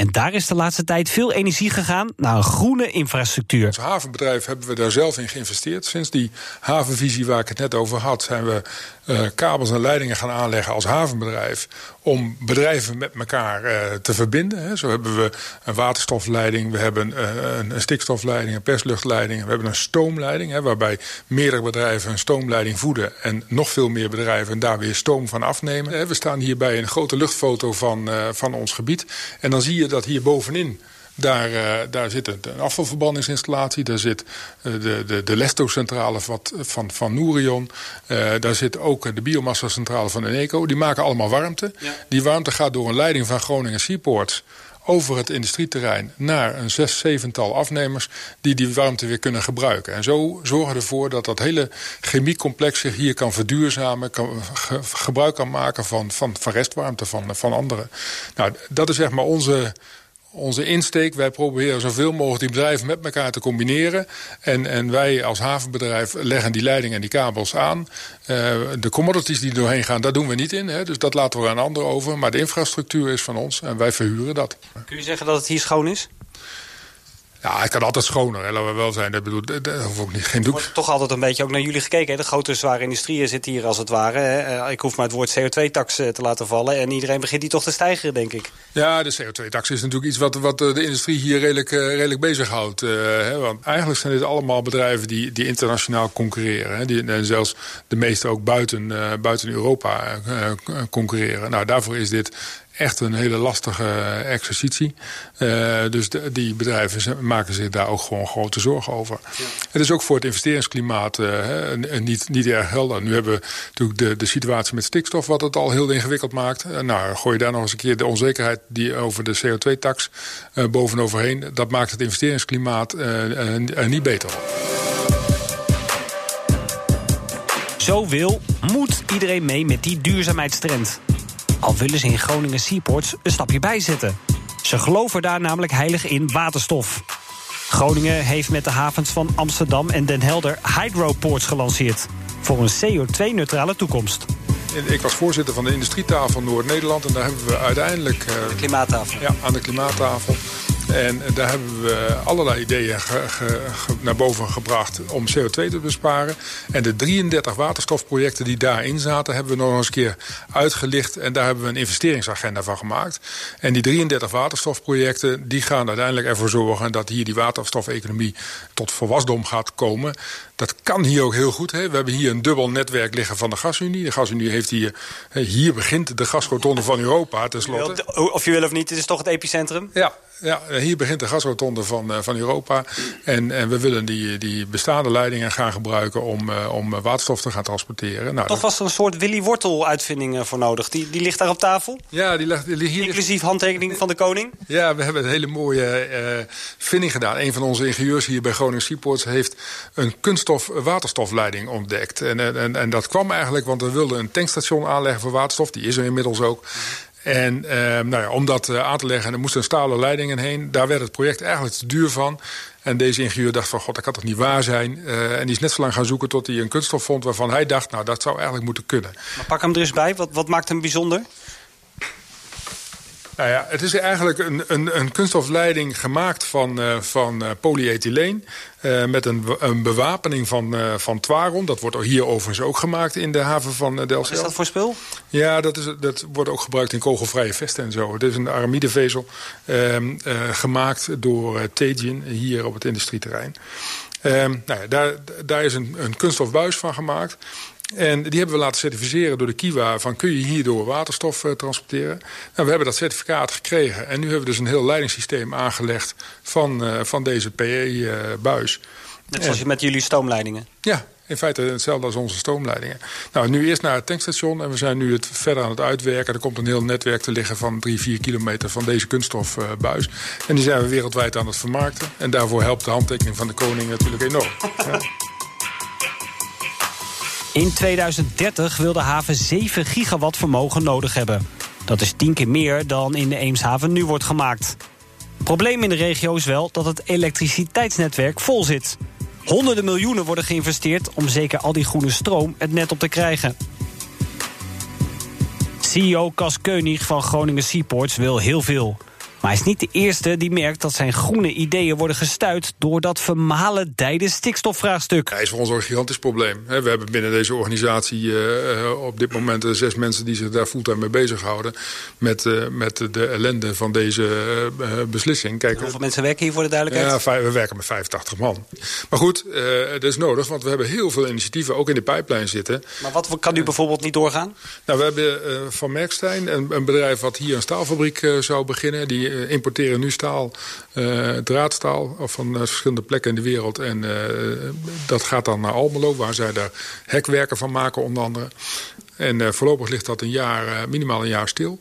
En 0.00 0.08
daar 0.10 0.34
is 0.34 0.46
de 0.46 0.54
laatste 0.54 0.84
tijd 0.84 1.10
veel 1.10 1.32
energie 1.32 1.70
gegaan 1.70 2.08
naar 2.16 2.36
een 2.36 2.42
groene 2.42 2.90
infrastructuur. 2.90 3.66
Als 3.66 3.76
havenbedrijf 3.76 4.44
hebben 4.44 4.66
we 4.66 4.74
daar 4.74 4.90
zelf 4.90 5.18
in 5.18 5.28
geïnvesteerd. 5.28 5.84
Sinds 5.84 6.10
die 6.10 6.30
havenvisie 6.60 7.26
waar 7.26 7.40
ik 7.40 7.48
het 7.48 7.58
net 7.58 7.74
over 7.74 7.98
had, 7.98 8.22
zijn 8.22 8.44
we 8.44 8.62
uh, 9.06 9.20
kabels 9.34 9.70
en 9.70 9.80
leidingen 9.80 10.16
gaan 10.16 10.30
aanleggen 10.30 10.74
als 10.74 10.84
havenbedrijf. 10.84 11.68
Om 12.02 12.36
bedrijven 12.40 12.98
met 12.98 13.14
elkaar 13.18 13.64
uh, 13.64 13.94
te 14.02 14.14
verbinden. 14.14 14.62
Hè. 14.62 14.76
Zo 14.76 14.88
hebben 14.88 15.16
we 15.16 15.30
een 15.64 15.74
waterstofleiding, 15.74 16.72
we 16.72 16.78
hebben 16.78 17.18
een, 17.18 17.70
een, 17.70 17.80
stikstofleiding, 17.80 18.56
een 18.56 18.62
persluchtleiding. 18.62 19.42
We 19.42 19.48
hebben 19.48 19.66
een 19.66 19.74
stoomleiding, 19.74 20.52
hè, 20.52 20.62
waarbij 20.62 20.98
meerdere 21.26 21.62
bedrijven 21.62 22.10
een 22.10 22.18
stoomleiding 22.18 22.78
voeden. 22.78 23.12
En 23.22 23.42
nog 23.48 23.68
veel 23.68 23.88
meer 23.88 24.08
bedrijven 24.08 24.58
daar 24.58 24.78
weer 24.78 24.94
stoom 24.94 25.28
van 25.28 25.42
afnemen. 25.42 26.08
We 26.08 26.14
staan 26.14 26.38
hier 26.38 26.56
bij 26.56 26.78
een 26.78 26.88
grote 26.88 27.16
luchtfoto 27.16 27.72
van, 27.72 28.10
van 28.32 28.54
ons 28.54 28.72
gebied. 28.72 29.06
En 29.40 29.50
dan 29.50 29.62
zie 29.62 29.74
je 29.74 29.88
dat 29.90 30.04
hier 30.04 30.22
bovenin 30.22 30.80
daar, 31.20 31.50
uh, 31.50 31.74
daar 31.90 32.10
zit 32.10 32.28
een 32.28 32.60
afvalverbranningsinstallatie. 32.60 33.84
Daar 33.84 33.98
zit 33.98 34.24
uh, 34.62 34.72
de, 34.82 35.04
de, 35.06 35.22
de 35.22 35.36
Lesto-centrale 35.36 36.20
van, 36.60 36.90
van 36.92 37.14
Nourion. 37.14 37.70
Uh, 38.06 38.30
daar 38.40 38.54
zit 38.54 38.78
ook 38.78 39.14
de 39.14 39.22
biomassa-centrale 39.22 40.08
van 40.08 40.26
Eneco. 40.26 40.66
Die 40.66 40.76
maken 40.76 41.02
allemaal 41.02 41.28
warmte. 41.28 41.72
Ja. 41.78 41.92
Die 42.08 42.22
warmte 42.22 42.50
gaat 42.50 42.72
door 42.72 42.88
een 42.88 42.96
leiding 42.96 43.26
van 43.26 43.40
Groningen 43.40 43.80
Seaports 43.80 44.44
over 44.90 45.16
het 45.16 45.30
industrieterrein 45.30 46.12
naar 46.16 46.58
een 46.58 46.70
zes, 46.70 46.98
zevental 46.98 47.56
afnemers... 47.56 48.08
die 48.40 48.54
die 48.54 48.74
warmte 48.74 49.06
weer 49.06 49.18
kunnen 49.18 49.42
gebruiken. 49.42 49.94
En 49.94 50.02
zo 50.02 50.40
zorgen 50.42 50.72
we 50.72 50.80
ervoor 50.80 51.10
dat 51.10 51.24
dat 51.24 51.38
hele 51.38 51.70
chemiecomplex 52.00 52.80
zich 52.80 52.96
hier 52.96 53.14
kan 53.14 53.32
verduurzamen... 53.32 54.10
Kan, 54.10 54.42
ge, 54.54 54.78
gebruik 54.82 55.34
kan 55.34 55.50
maken 55.50 55.84
van, 55.84 56.10
van, 56.10 56.36
van 56.40 56.52
restwarmte 56.52 57.06
van, 57.06 57.36
van 57.36 57.52
anderen. 57.52 57.90
Nou, 58.34 58.52
dat 58.68 58.88
is 58.88 58.96
zeg 58.96 59.10
maar 59.10 59.24
onze 59.24 59.72
onze 60.30 60.64
insteek. 60.64 61.14
Wij 61.14 61.30
proberen 61.30 61.80
zoveel 61.80 62.12
mogelijk 62.12 62.40
die 62.40 62.48
bedrijven 62.48 62.86
met 62.86 63.04
elkaar 63.04 63.30
te 63.30 63.40
combineren. 63.40 64.06
En, 64.40 64.66
en 64.66 64.90
wij 64.90 65.24
als 65.24 65.38
havenbedrijf 65.38 66.12
leggen 66.12 66.52
die 66.52 66.62
leidingen 66.62 66.94
en 66.94 67.00
die 67.00 67.10
kabels 67.10 67.56
aan. 67.56 67.78
Uh, 67.78 68.26
de 68.78 68.90
commodities 68.90 69.40
die 69.40 69.48
er 69.50 69.56
doorheen 69.56 69.84
gaan, 69.84 70.00
daar 70.00 70.12
doen 70.12 70.28
we 70.28 70.34
niet 70.34 70.52
in. 70.52 70.68
Hè, 70.68 70.84
dus 70.84 70.98
dat 70.98 71.14
laten 71.14 71.40
we 71.40 71.48
aan 71.48 71.58
anderen 71.58 71.88
over. 71.88 72.18
Maar 72.18 72.30
de 72.30 72.38
infrastructuur 72.38 73.12
is 73.12 73.22
van 73.22 73.36
ons 73.36 73.62
en 73.62 73.76
wij 73.76 73.92
verhuren 73.92 74.34
dat. 74.34 74.56
Kun 74.86 74.96
je 74.96 75.02
zeggen 75.02 75.26
dat 75.26 75.36
het 75.36 75.46
hier 75.46 75.60
schoon 75.60 75.88
is? 75.88 76.08
Ja, 77.42 77.60
het 77.60 77.70
kan 77.70 77.82
altijd 77.82 78.04
schoner, 78.04 78.44
hè, 78.44 78.52
laten 78.52 78.68
we 78.68 78.74
wel 78.74 78.92
zijn. 78.92 79.12
Dat 79.12 79.22
bedoel, 79.22 79.40
dat 79.44 79.82
hoef 79.82 80.00
ook 80.00 80.12
niet, 80.12 80.26
geen 80.26 80.42
doek. 80.42 80.52
wordt 80.52 80.74
toch 80.74 80.90
altijd 80.90 81.10
een 81.10 81.20
beetje 81.20 81.42
ook 81.42 81.50
naar 81.50 81.60
jullie 81.60 81.80
gekeken. 81.80 82.10
Hè? 82.10 82.16
De 82.16 82.26
grote 82.26 82.54
zware 82.54 82.82
industrieën 82.82 83.28
zitten 83.28 83.52
hier 83.52 83.66
als 83.66 83.78
het 83.78 83.88
ware. 83.88 84.18
Hè? 84.18 84.70
Ik 84.70 84.80
hoef 84.80 84.96
maar 84.96 85.06
het 85.06 85.14
woord 85.14 85.38
CO2-tax 85.38 85.94
te 85.94 86.14
laten 86.16 86.46
vallen. 86.46 86.78
En 86.78 86.90
iedereen 86.90 87.20
begint 87.20 87.40
die 87.40 87.50
toch 87.50 87.62
te 87.62 87.72
stijgen, 87.72 88.14
denk 88.14 88.32
ik. 88.32 88.50
Ja, 88.72 89.02
de 89.02 89.14
CO2-tax 89.22 89.70
is 89.70 89.82
natuurlijk 89.82 90.10
iets 90.10 90.18
wat, 90.18 90.34
wat 90.34 90.58
de 90.58 90.82
industrie 90.82 91.18
hier 91.18 91.38
redelijk, 91.38 91.70
redelijk 91.70 92.20
bezighoudt. 92.20 92.80
Hè? 92.80 93.38
Want 93.38 93.64
eigenlijk 93.64 93.98
zijn 93.98 94.12
dit 94.12 94.22
allemaal 94.22 94.62
bedrijven 94.62 95.08
die, 95.08 95.32
die 95.32 95.46
internationaal 95.46 96.10
concurreren. 96.12 96.76
Hè? 96.76 96.84
Die, 96.84 97.04
en 97.04 97.24
zelfs 97.24 97.54
de 97.88 97.96
meeste 97.96 98.28
ook 98.28 98.44
buiten, 98.44 98.90
uh, 98.90 99.12
buiten 99.20 99.48
Europa 99.48 100.20
concurreren. 100.90 101.50
Nou, 101.50 101.64
daarvoor 101.64 101.96
is 101.96 102.10
dit 102.10 102.36
echt 102.80 103.00
een 103.00 103.14
hele 103.14 103.36
lastige 103.36 103.84
exercitie. 104.24 104.94
Uh, 105.38 105.78
dus 105.90 106.08
de, 106.08 106.32
die 106.32 106.54
bedrijven 106.54 107.26
maken 107.26 107.54
zich 107.54 107.68
daar 107.68 107.88
ook 107.88 108.00
gewoon 108.00 108.26
grote 108.26 108.60
zorgen 108.60 108.92
over. 108.92 109.18
Ja. 109.36 109.44
Het 109.70 109.82
is 109.82 109.90
ook 109.90 110.02
voor 110.02 110.16
het 110.16 110.24
investeringsklimaat 110.24 111.18
uh, 111.18 111.28
niet, 112.00 112.28
niet 112.28 112.46
erg 112.46 112.70
helder. 112.70 113.02
Nu 113.02 113.12
hebben 113.12 113.32
we 113.32 113.46
natuurlijk 113.68 113.98
de, 113.98 114.16
de 114.16 114.26
situatie 114.26 114.74
met 114.74 114.84
stikstof... 114.84 115.26
wat 115.26 115.40
het 115.40 115.56
al 115.56 115.70
heel 115.70 115.90
ingewikkeld 115.90 116.32
maakt. 116.32 116.64
Uh, 116.64 116.80
nou, 116.80 117.16
gooi 117.16 117.36
je 117.36 117.42
daar 117.42 117.52
nog 117.52 117.62
eens 117.62 117.72
een 117.72 117.78
keer 117.78 117.96
de 117.96 118.06
onzekerheid... 118.06 118.60
die 118.68 118.94
over 118.94 119.24
de 119.24 119.38
CO2-tax 119.38 120.10
bovenoverheen... 120.70 121.44
dat 121.54 121.70
maakt 121.70 121.90
het 121.90 122.00
investeringsklimaat 122.00 122.92
er 122.92 123.88
niet 123.88 124.02
beter. 124.02 124.30
Zo 127.76 128.08
wil, 128.08 128.40
moet 128.72 129.02
iedereen 129.12 129.44
mee 129.44 129.64
met 129.64 129.82
die 129.82 130.00
duurzaamheidstrend. 130.00 131.00
Al 131.60 131.76
willen 131.76 131.98
ze 131.98 132.06
in 132.06 132.18
Groningen 132.18 132.60
Seaports 132.60 133.14
een 133.22 133.32
stapje 133.32 133.58
bijzetten. 133.58 134.18
Ze 134.62 134.78
geloven 134.78 135.22
daar 135.22 135.40
namelijk 135.40 135.72
heilig 135.72 136.06
in 136.06 136.30
waterstof. 136.32 137.02
Groningen 137.68 138.24
heeft 138.24 138.50
met 138.50 138.64
de 138.64 138.70
havens 138.70 139.10
van 139.10 139.28
Amsterdam 139.34 139.90
en 139.90 140.06
Den 140.06 140.22
Helder 140.22 140.58
hydroports 140.78 141.46
gelanceerd. 141.46 142.06
Voor 142.40 142.58
een 142.58 142.70
CO2-neutrale 142.70 143.76
toekomst. 143.76 144.24
Ik 144.86 145.00
was 145.00 145.14
voorzitter 145.14 145.54
van 145.54 145.64
de 145.64 145.72
industrietafel 145.72 146.42
Noord-Nederland. 146.42 147.04
En 147.04 147.12
daar 147.12 147.24
hebben 147.24 147.46
we 147.46 147.58
uiteindelijk... 147.58 148.24
Uh, 148.28 148.48
de 148.48 148.54
klimaattafel. 148.54 149.20
Ja, 149.20 149.34
aan 149.42 149.52
de 149.52 149.60
klimaattafel. 149.60 150.34
En 150.92 151.22
daar 151.34 151.48
hebben 151.48 151.82
we 151.82 152.16
allerlei 152.24 152.60
ideeën 152.60 152.98
naar 154.00 154.16
boven 154.16 154.48
gebracht 154.48 155.00
om 155.06 155.24
CO2 155.28 155.50
te 155.50 155.78
besparen. 155.82 156.34
En 156.72 156.82
de 156.82 156.96
33 156.96 157.54
waterstofprojecten 157.54 158.44
die 158.44 158.56
daarin 158.56 158.98
zaten, 158.98 159.34
hebben 159.34 159.56
we 159.56 159.62
nog 159.62 159.76
eens 159.76 159.86
een 159.86 159.92
keer 159.92 160.16
uitgelicht. 160.52 161.16
En 161.16 161.32
daar 161.32 161.44
hebben 161.44 161.64
we 161.64 161.70
een 161.70 161.76
investeringsagenda 161.76 162.62
van 162.62 162.78
gemaakt. 162.78 163.20
En 163.58 163.72
die 163.72 163.82
33 163.82 164.30
waterstofprojecten, 164.30 165.48
die 165.48 165.62
gaan 165.62 165.86
uiteindelijk 165.88 166.26
ervoor 166.26 166.48
zorgen 166.48 166.92
dat 166.92 167.08
hier 167.08 167.24
die 167.24 167.34
waterstofeconomie 167.34 168.34
tot 168.74 168.92
volwasdom 168.92 169.44
gaat 169.44 169.74
komen. 169.74 170.14
Dat 170.60 170.74
kan 170.82 171.04
hier 171.04 171.22
ook 171.22 171.34
heel 171.34 171.52
goed. 171.52 171.70
Hè. 171.70 171.88
We 171.88 171.96
hebben 171.96 172.14
hier 172.14 172.30
een 172.30 172.42
dubbel 172.42 172.70
netwerk 172.70 173.14
liggen 173.14 173.36
van 173.36 173.50
de 173.50 173.56
gasunie. 173.56 174.04
De 174.04 174.10
gasunie 174.10 174.50
heeft 174.50 174.70
hier... 174.70 174.94
Hier 175.32 175.74
begint 175.74 176.16
de 176.16 176.24
gasrotonde 176.24 176.82
van 176.82 176.98
Europa 176.98 177.48
tenslotte. 177.48 178.30
Of 178.32 178.44
je 178.44 178.50
wil 178.50 178.62
of 178.62 178.72
niet, 178.72 178.90
het 178.90 178.98
is 178.98 179.06
toch 179.06 179.18
het 179.18 179.26
epicentrum? 179.26 179.90
Ja, 179.94 180.14
ja, 180.40 180.60
hier 180.78 180.96
begint 180.96 181.20
de 181.20 181.26
gasrotonde 181.26 181.82
van, 181.82 182.24
van 182.24 182.36
Europa. 182.36 182.84
En, 183.24 183.50
en 183.50 183.68
we 183.68 183.78
willen 183.78 184.04
die, 184.04 184.38
die 184.38 184.66
bestaande 184.66 185.10
leidingen 185.10 185.52
gaan 185.52 185.72
gebruiken 185.72 186.22
om, 186.22 186.50
om 186.50 186.90
waterstof 186.90 187.40
te 187.40 187.50
gaan 187.50 187.62
transporteren. 187.62 188.34
Nou, 188.34 188.48
Toch 188.48 188.60
was 188.60 188.78
er 188.78 188.84
een 188.84 188.90
soort 188.90 189.16
Willy 189.16 189.42
Wortel-uitvinding 189.42 190.46
voor 190.46 190.58
nodig. 190.58 190.88
Die, 190.88 191.10
die 191.10 191.20
ligt 191.20 191.38
daar 191.38 191.48
op 191.48 191.58
tafel? 191.58 191.98
Ja, 192.08 192.36
die 192.36 192.46
ligt 192.46 192.66
hier. 192.66 193.04
Inclusief 193.04 193.40
handtekening 193.40 193.96
van 193.96 194.08
de 194.08 194.14
koning? 194.14 194.52
Ja, 194.66 194.94
we 194.94 195.02
hebben 195.02 195.24
een 195.24 195.30
hele 195.30 195.46
mooie 195.46 196.08
uh, 196.10 196.54
vinding 196.78 197.12
gedaan. 197.12 197.36
Een 197.36 197.52
van 197.52 197.62
onze 197.62 197.86
ingenieurs 197.86 198.26
hier 198.26 198.40
bij 198.40 198.52
Groningen 198.52 198.82
Seaports 198.82 199.24
heeft 199.24 199.56
een 199.94 200.20
kunststof-waterstofleiding 200.50 201.68
ontdekt. 201.68 202.20
En, 202.20 202.56
en, 202.56 202.76
en 202.76 202.90
dat 202.90 203.08
kwam 203.08 203.30
eigenlijk, 203.30 203.66
want 203.66 203.82
we 203.82 203.90
wilden 203.90 204.18
een 204.18 204.30
tankstation 204.30 204.86
aanleggen 204.86 205.20
voor 205.20 205.30
waterstof. 205.30 205.70
Die 205.70 205.86
is 205.86 205.96
er 205.96 206.04
inmiddels 206.04 206.40
ook. 206.40 206.64
En 207.22 207.64
uh, 207.64 207.70
nou 208.00 208.22
ja, 208.22 208.30
om 208.30 208.44
dat 208.44 208.68
uh, 208.68 208.82
aan 208.82 208.98
te 208.98 209.06
leggen, 209.06 209.32
er 209.32 209.38
moesten 209.38 209.64
stalen 209.64 209.98
leidingen 209.98 210.38
heen. 210.38 210.70
Daar 210.70 210.86
werd 210.86 211.00
het 211.00 211.12
project 211.12 211.40
eigenlijk 211.40 211.74
te 211.74 211.86
duur 211.86 212.10
van. 212.10 212.40
En 212.82 212.96
deze 212.96 213.22
ingenieur 213.22 213.52
dacht 213.52 213.68
van, 213.68 213.80
god, 213.80 213.94
dat 213.94 214.04
kan 214.04 214.12
toch 214.12 214.24
niet 214.24 214.36
waar 214.36 214.62
zijn? 214.62 214.98
Uh, 214.98 215.38
en 215.38 215.46
die 215.46 215.54
is 215.54 215.58
net 215.58 215.70
zo 215.70 215.82
lang 215.82 215.94
gaan 215.94 216.04
zoeken 216.04 216.28
tot 216.28 216.46
hij 216.46 216.56
een 216.56 216.68
kunststof 216.68 217.02
vond... 217.02 217.24
waarvan 217.24 217.50
hij 217.50 217.66
dacht, 217.66 217.90
nou, 217.90 218.04
dat 218.04 218.22
zou 218.22 218.34
eigenlijk 218.34 218.64
moeten 218.64 218.86
kunnen. 218.86 219.10
Maar 219.36 219.44
pak 219.44 219.60
hem 219.60 219.72
er 219.72 219.80
eens 219.80 219.92
bij. 219.92 220.14
Wat, 220.14 220.28
wat 220.32 220.48
maakt 220.48 220.68
hem 220.68 220.80
bijzonder? 220.80 221.22
Nou 223.40 223.52
ja, 223.52 223.66
het 223.68 223.82
is 223.82 223.94
eigenlijk 223.94 224.38
een, 224.38 224.62
een, 224.66 224.98
een 224.98 225.12
kunststofleiding 225.12 226.00
gemaakt 226.00 226.44
van, 226.44 226.80
uh, 226.80 227.00
van 227.00 227.42
uh, 227.42 227.50
polyethyleen. 227.60 228.44
Uh, 228.82 229.04
met 229.04 229.26
een, 229.26 229.56
een 229.58 229.82
bewapening 229.82 230.48
van, 230.48 230.74
van 230.96 231.20
Twaron. 231.20 231.64
Dat 231.64 231.80
wordt 231.80 231.96
hier 232.02 232.26
overigens 232.26 232.60
ook 232.60 232.78
gemaakt 232.78 233.16
in 233.16 233.32
de 233.32 233.38
haven 233.38 233.72
van 233.72 233.96
Delfzijl. 233.96 234.20
Wat 234.20 234.30
is 234.30 234.42
dat 234.42 234.52
voor 234.52 234.66
spul? 234.66 234.94
Ja, 235.28 235.60
dat, 235.60 235.76
is, 235.76 235.84
dat 236.00 236.26
wordt 236.32 236.50
ook 236.50 236.60
gebruikt 236.60 236.92
in 236.92 236.98
kogelvrije 236.98 237.54
vesten 237.54 237.84
en 237.84 237.92
zo. 237.92 238.12
Het 238.12 238.22
is 238.22 238.36
een 238.36 238.48
aramidevezel 238.48 239.26
ehm, 239.64 240.16
gemaakt 240.50 241.08
door 241.18 241.72
Tegin 241.72 242.22
hier 242.22 242.66
op 242.66 242.74
het 242.74 242.84
industrieterrein. 242.84 243.54
Um, 244.22 244.62
nou 244.66 244.80
ja, 244.80 244.86
daar, 244.86 245.14
daar 245.44 245.64
is 245.64 245.74
een, 245.74 245.94
een 245.98 246.16
kunststofbuis 246.16 246.76
van 246.76 246.94
gemaakt. 246.94 247.36
En 247.94 248.22
die 248.22 248.38
hebben 248.38 248.56
we 248.56 248.62
laten 248.62 248.80
certificeren 248.80 249.38
door 249.38 249.46
de 249.46 249.52
Kiwa... 249.52 249.98
van 249.98 250.16
kun 250.16 250.30
je 250.30 250.44
hierdoor 250.44 250.84
waterstof 250.84 251.44
uh, 251.44 251.52
transporteren. 251.52 252.18
Nou, 252.18 252.28
we 252.54 252.68
hebben 252.68 252.84
dat 252.84 252.96
certificaat 252.96 253.50
gekregen. 253.50 254.08
En 254.08 254.20
nu 254.20 254.26
hebben 254.26 254.44
we 254.44 254.50
dus 254.50 254.58
een 254.58 254.66
heel 254.66 254.84
leidingssysteem 254.84 255.54
aangelegd... 255.54 256.14
van, 256.42 256.84
uh, 256.84 257.04
van 257.04 257.22
deze 257.22 257.50
PE-buis. 257.50 258.80
Net 259.28 259.42
zoals 259.42 259.60
en, 259.60 259.66
met 259.66 259.80
jullie 259.80 260.00
stoomleidingen? 260.00 260.66
Ja, 260.80 261.06
In 261.26 261.36
feite 261.36 261.62
hetzelfde 261.62 262.06
als 262.06 262.14
onze 262.14 262.36
stroomleidingen. 262.36 262.98
Nou, 263.32 263.48
nu 263.48 263.68
eerst 263.68 263.82
naar 263.82 263.94
het 263.94 264.06
tankstation 264.06 264.62
en 264.62 264.70
we 264.70 264.76
zijn 264.76 264.98
nu 264.98 265.12
het 265.12 265.28
verder 265.32 265.62
aan 265.62 265.70
het 265.70 265.80
uitwerken. 265.80 266.34
Er 266.34 266.40
komt 266.40 266.58
een 266.58 266.66
heel 266.66 266.82
netwerk 266.82 267.22
te 267.22 267.32
liggen 267.32 267.56
van 267.56 267.80
3, 267.80 268.00
4 268.00 268.20
kilometer 268.20 268.68
van 268.68 268.84
deze 268.84 269.06
kunststofbuis. 269.06 270.10
en 270.48 270.54
die 270.54 270.64
zijn 270.64 270.82
we 270.82 270.88
wereldwijd 270.88 271.36
aan 271.36 271.46
het 271.46 271.56
vermarkten. 271.56 272.08
En 272.16 272.30
daarvoor 272.30 272.62
helpt 272.62 272.84
de 272.84 272.90
handtekening 272.90 273.36
van 273.36 273.46
de 273.46 273.52
koning 273.52 273.90
natuurlijk 273.90 274.22
enorm. 274.22 274.48
Ja. 274.86 274.98
In 277.52 277.72
2030 277.72 278.76
wil 278.76 278.92
de 278.92 278.98
haven 278.98 279.34
7 279.34 279.84
gigawatt 279.86 280.36
vermogen 280.36 280.82
nodig 280.82 281.14
hebben. 281.14 281.46
Dat 281.84 282.00
is 282.00 282.12
10 282.16 282.34
keer 282.34 282.48
meer 282.48 282.86
dan 282.86 283.14
in 283.14 283.28
de 283.28 283.36
Eemshaven 283.36 283.92
nu 283.92 284.04
wordt 284.04 284.24
gemaakt. 284.24 284.76
Probleem 285.44 285.82
in 285.82 285.88
de 285.88 285.94
regio 285.94 286.34
is 286.34 286.44
wel 286.44 286.68
dat 286.72 286.84
het 286.84 287.02
elektriciteitsnetwerk 287.04 288.40
vol 288.40 288.64
zit. 288.64 288.96
Honderden 289.44 289.84
miljoenen 289.84 290.24
worden 290.24 290.44
geïnvesteerd 290.44 291.10
om 291.14 291.28
zeker 291.28 291.58
al 291.58 291.72
die 291.72 291.84
groene 291.84 292.10
stroom 292.10 292.54
het 292.58 292.72
net 292.72 292.92
op 292.92 292.98
te 292.98 293.08
krijgen. 293.08 293.56
CEO 295.80 296.30
Cas 296.30 296.60
Keunig 296.60 297.06
van 297.06 297.22
Groningen 297.22 297.62
Seaports 297.62 298.16
wil 298.16 298.38
heel 298.38 298.62
veel. 298.62 298.96
Maar 299.40 299.50
hij 299.50 299.60
is 299.60 299.66
niet 299.66 299.80
de 299.80 299.88
eerste 299.92 300.36
die 300.36 300.50
merkt 300.50 300.80
dat 300.80 300.92
zijn 300.92 301.12
groene 301.12 301.52
ideeën 301.52 301.96
worden 301.96 302.16
gestuit 302.16 302.72
door 302.78 303.00
dat 303.00 303.20
vermalendijde 303.20 304.28
stikstofvraagstuk. 304.28 305.30
Hij 305.30 305.42
is 305.42 305.48
voor 305.48 305.58
ons 305.58 305.68
een 305.68 305.82
gigantisch 305.82 306.18
probleem. 306.18 306.64
We 306.66 306.88
hebben 306.88 307.10
binnen 307.10 307.30
deze 307.30 307.54
organisatie 307.54 308.22
uh, 308.22 309.02
op 309.02 309.18
dit 309.18 309.32
moment 309.32 309.64
zes 309.70 309.94
mensen 309.94 310.24
die 310.24 310.34
zich 310.34 310.50
daar 310.50 310.66
fulltime 310.66 310.96
mee 310.96 311.08
bezighouden. 311.08 311.74
Met, 312.18 312.44
met 312.70 313.08
de 313.10 313.26
ellende 313.26 313.74
van 313.74 313.92
deze 313.92 314.28
beslissing. 315.06 315.58
Kijk, 315.58 315.80
Hoeveel 315.80 316.00
mensen 316.00 316.22
werken 316.22 316.44
hier 316.44 316.52
voor 316.52 316.62
de 316.62 316.68
duidelijkheid? 316.68 317.24
Ja, 317.24 317.42
we 317.42 317.50
werken 317.50 317.76
met 317.76 317.86
85 317.86 318.38
man. 318.38 318.66
Maar 319.08 319.18
goed, 319.18 319.44
dat 319.92 320.04
is 320.04 320.16
nodig, 320.16 320.48
want 320.48 320.62
we 320.62 320.68
hebben 320.68 320.86
heel 320.86 321.10
veel 321.10 321.28
initiatieven 321.28 321.76
ook 321.76 321.88
in 321.88 321.94
de 321.94 322.02
pijplijn 322.02 322.48
zitten. 322.48 322.82
Maar 323.02 323.12
wat 323.12 323.36
kan 323.40 323.54
nu 323.54 323.62
bijvoorbeeld 323.62 324.00
niet 324.00 324.12
doorgaan? 324.12 324.54
Nou, 324.84 324.98
we 324.98 325.04
hebben 325.04 325.72
van 325.72 325.92
Merkstein, 325.92 326.52
een, 326.52 326.66
een, 326.70 326.84
bedrijf 326.84 327.20
wat 327.20 327.36
hier 327.36 327.56
een 327.56 327.62
staalfabriek 327.62 328.26
zou 328.40 328.64
beginnen. 328.64 329.08
Die 329.08 329.29
uh, 329.30 329.50
importeren 329.50 330.00
nu 330.00 330.10
staal, 330.10 330.50
uh, 330.94 331.36
draadstaal 331.36 332.16
van 332.18 332.52
uh, 332.52 332.58
verschillende 332.58 333.02
plekken 333.02 333.30
in 333.30 333.36
de 333.36 333.42
wereld. 333.50 333.78
En 333.78 334.04
dat 335.06 335.22
gaat 335.22 335.44
dan 335.44 335.60
naar 335.60 335.72
Almelo, 335.72 336.16
waar 336.16 336.34
zij 336.34 336.52
daar 336.52 336.70
hekwerken 337.06 337.56
van 337.56 337.70
maken 337.70 338.02
onder 338.02 338.22
andere. 338.22 338.48
En 339.20 339.54
voorlopig 339.54 339.88
ligt 339.88 340.06
dat 340.06 340.20
een 340.20 340.30
jaar, 340.30 340.88
minimaal 340.88 341.22
een 341.22 341.28
jaar 341.28 341.48
stil. 341.48 341.78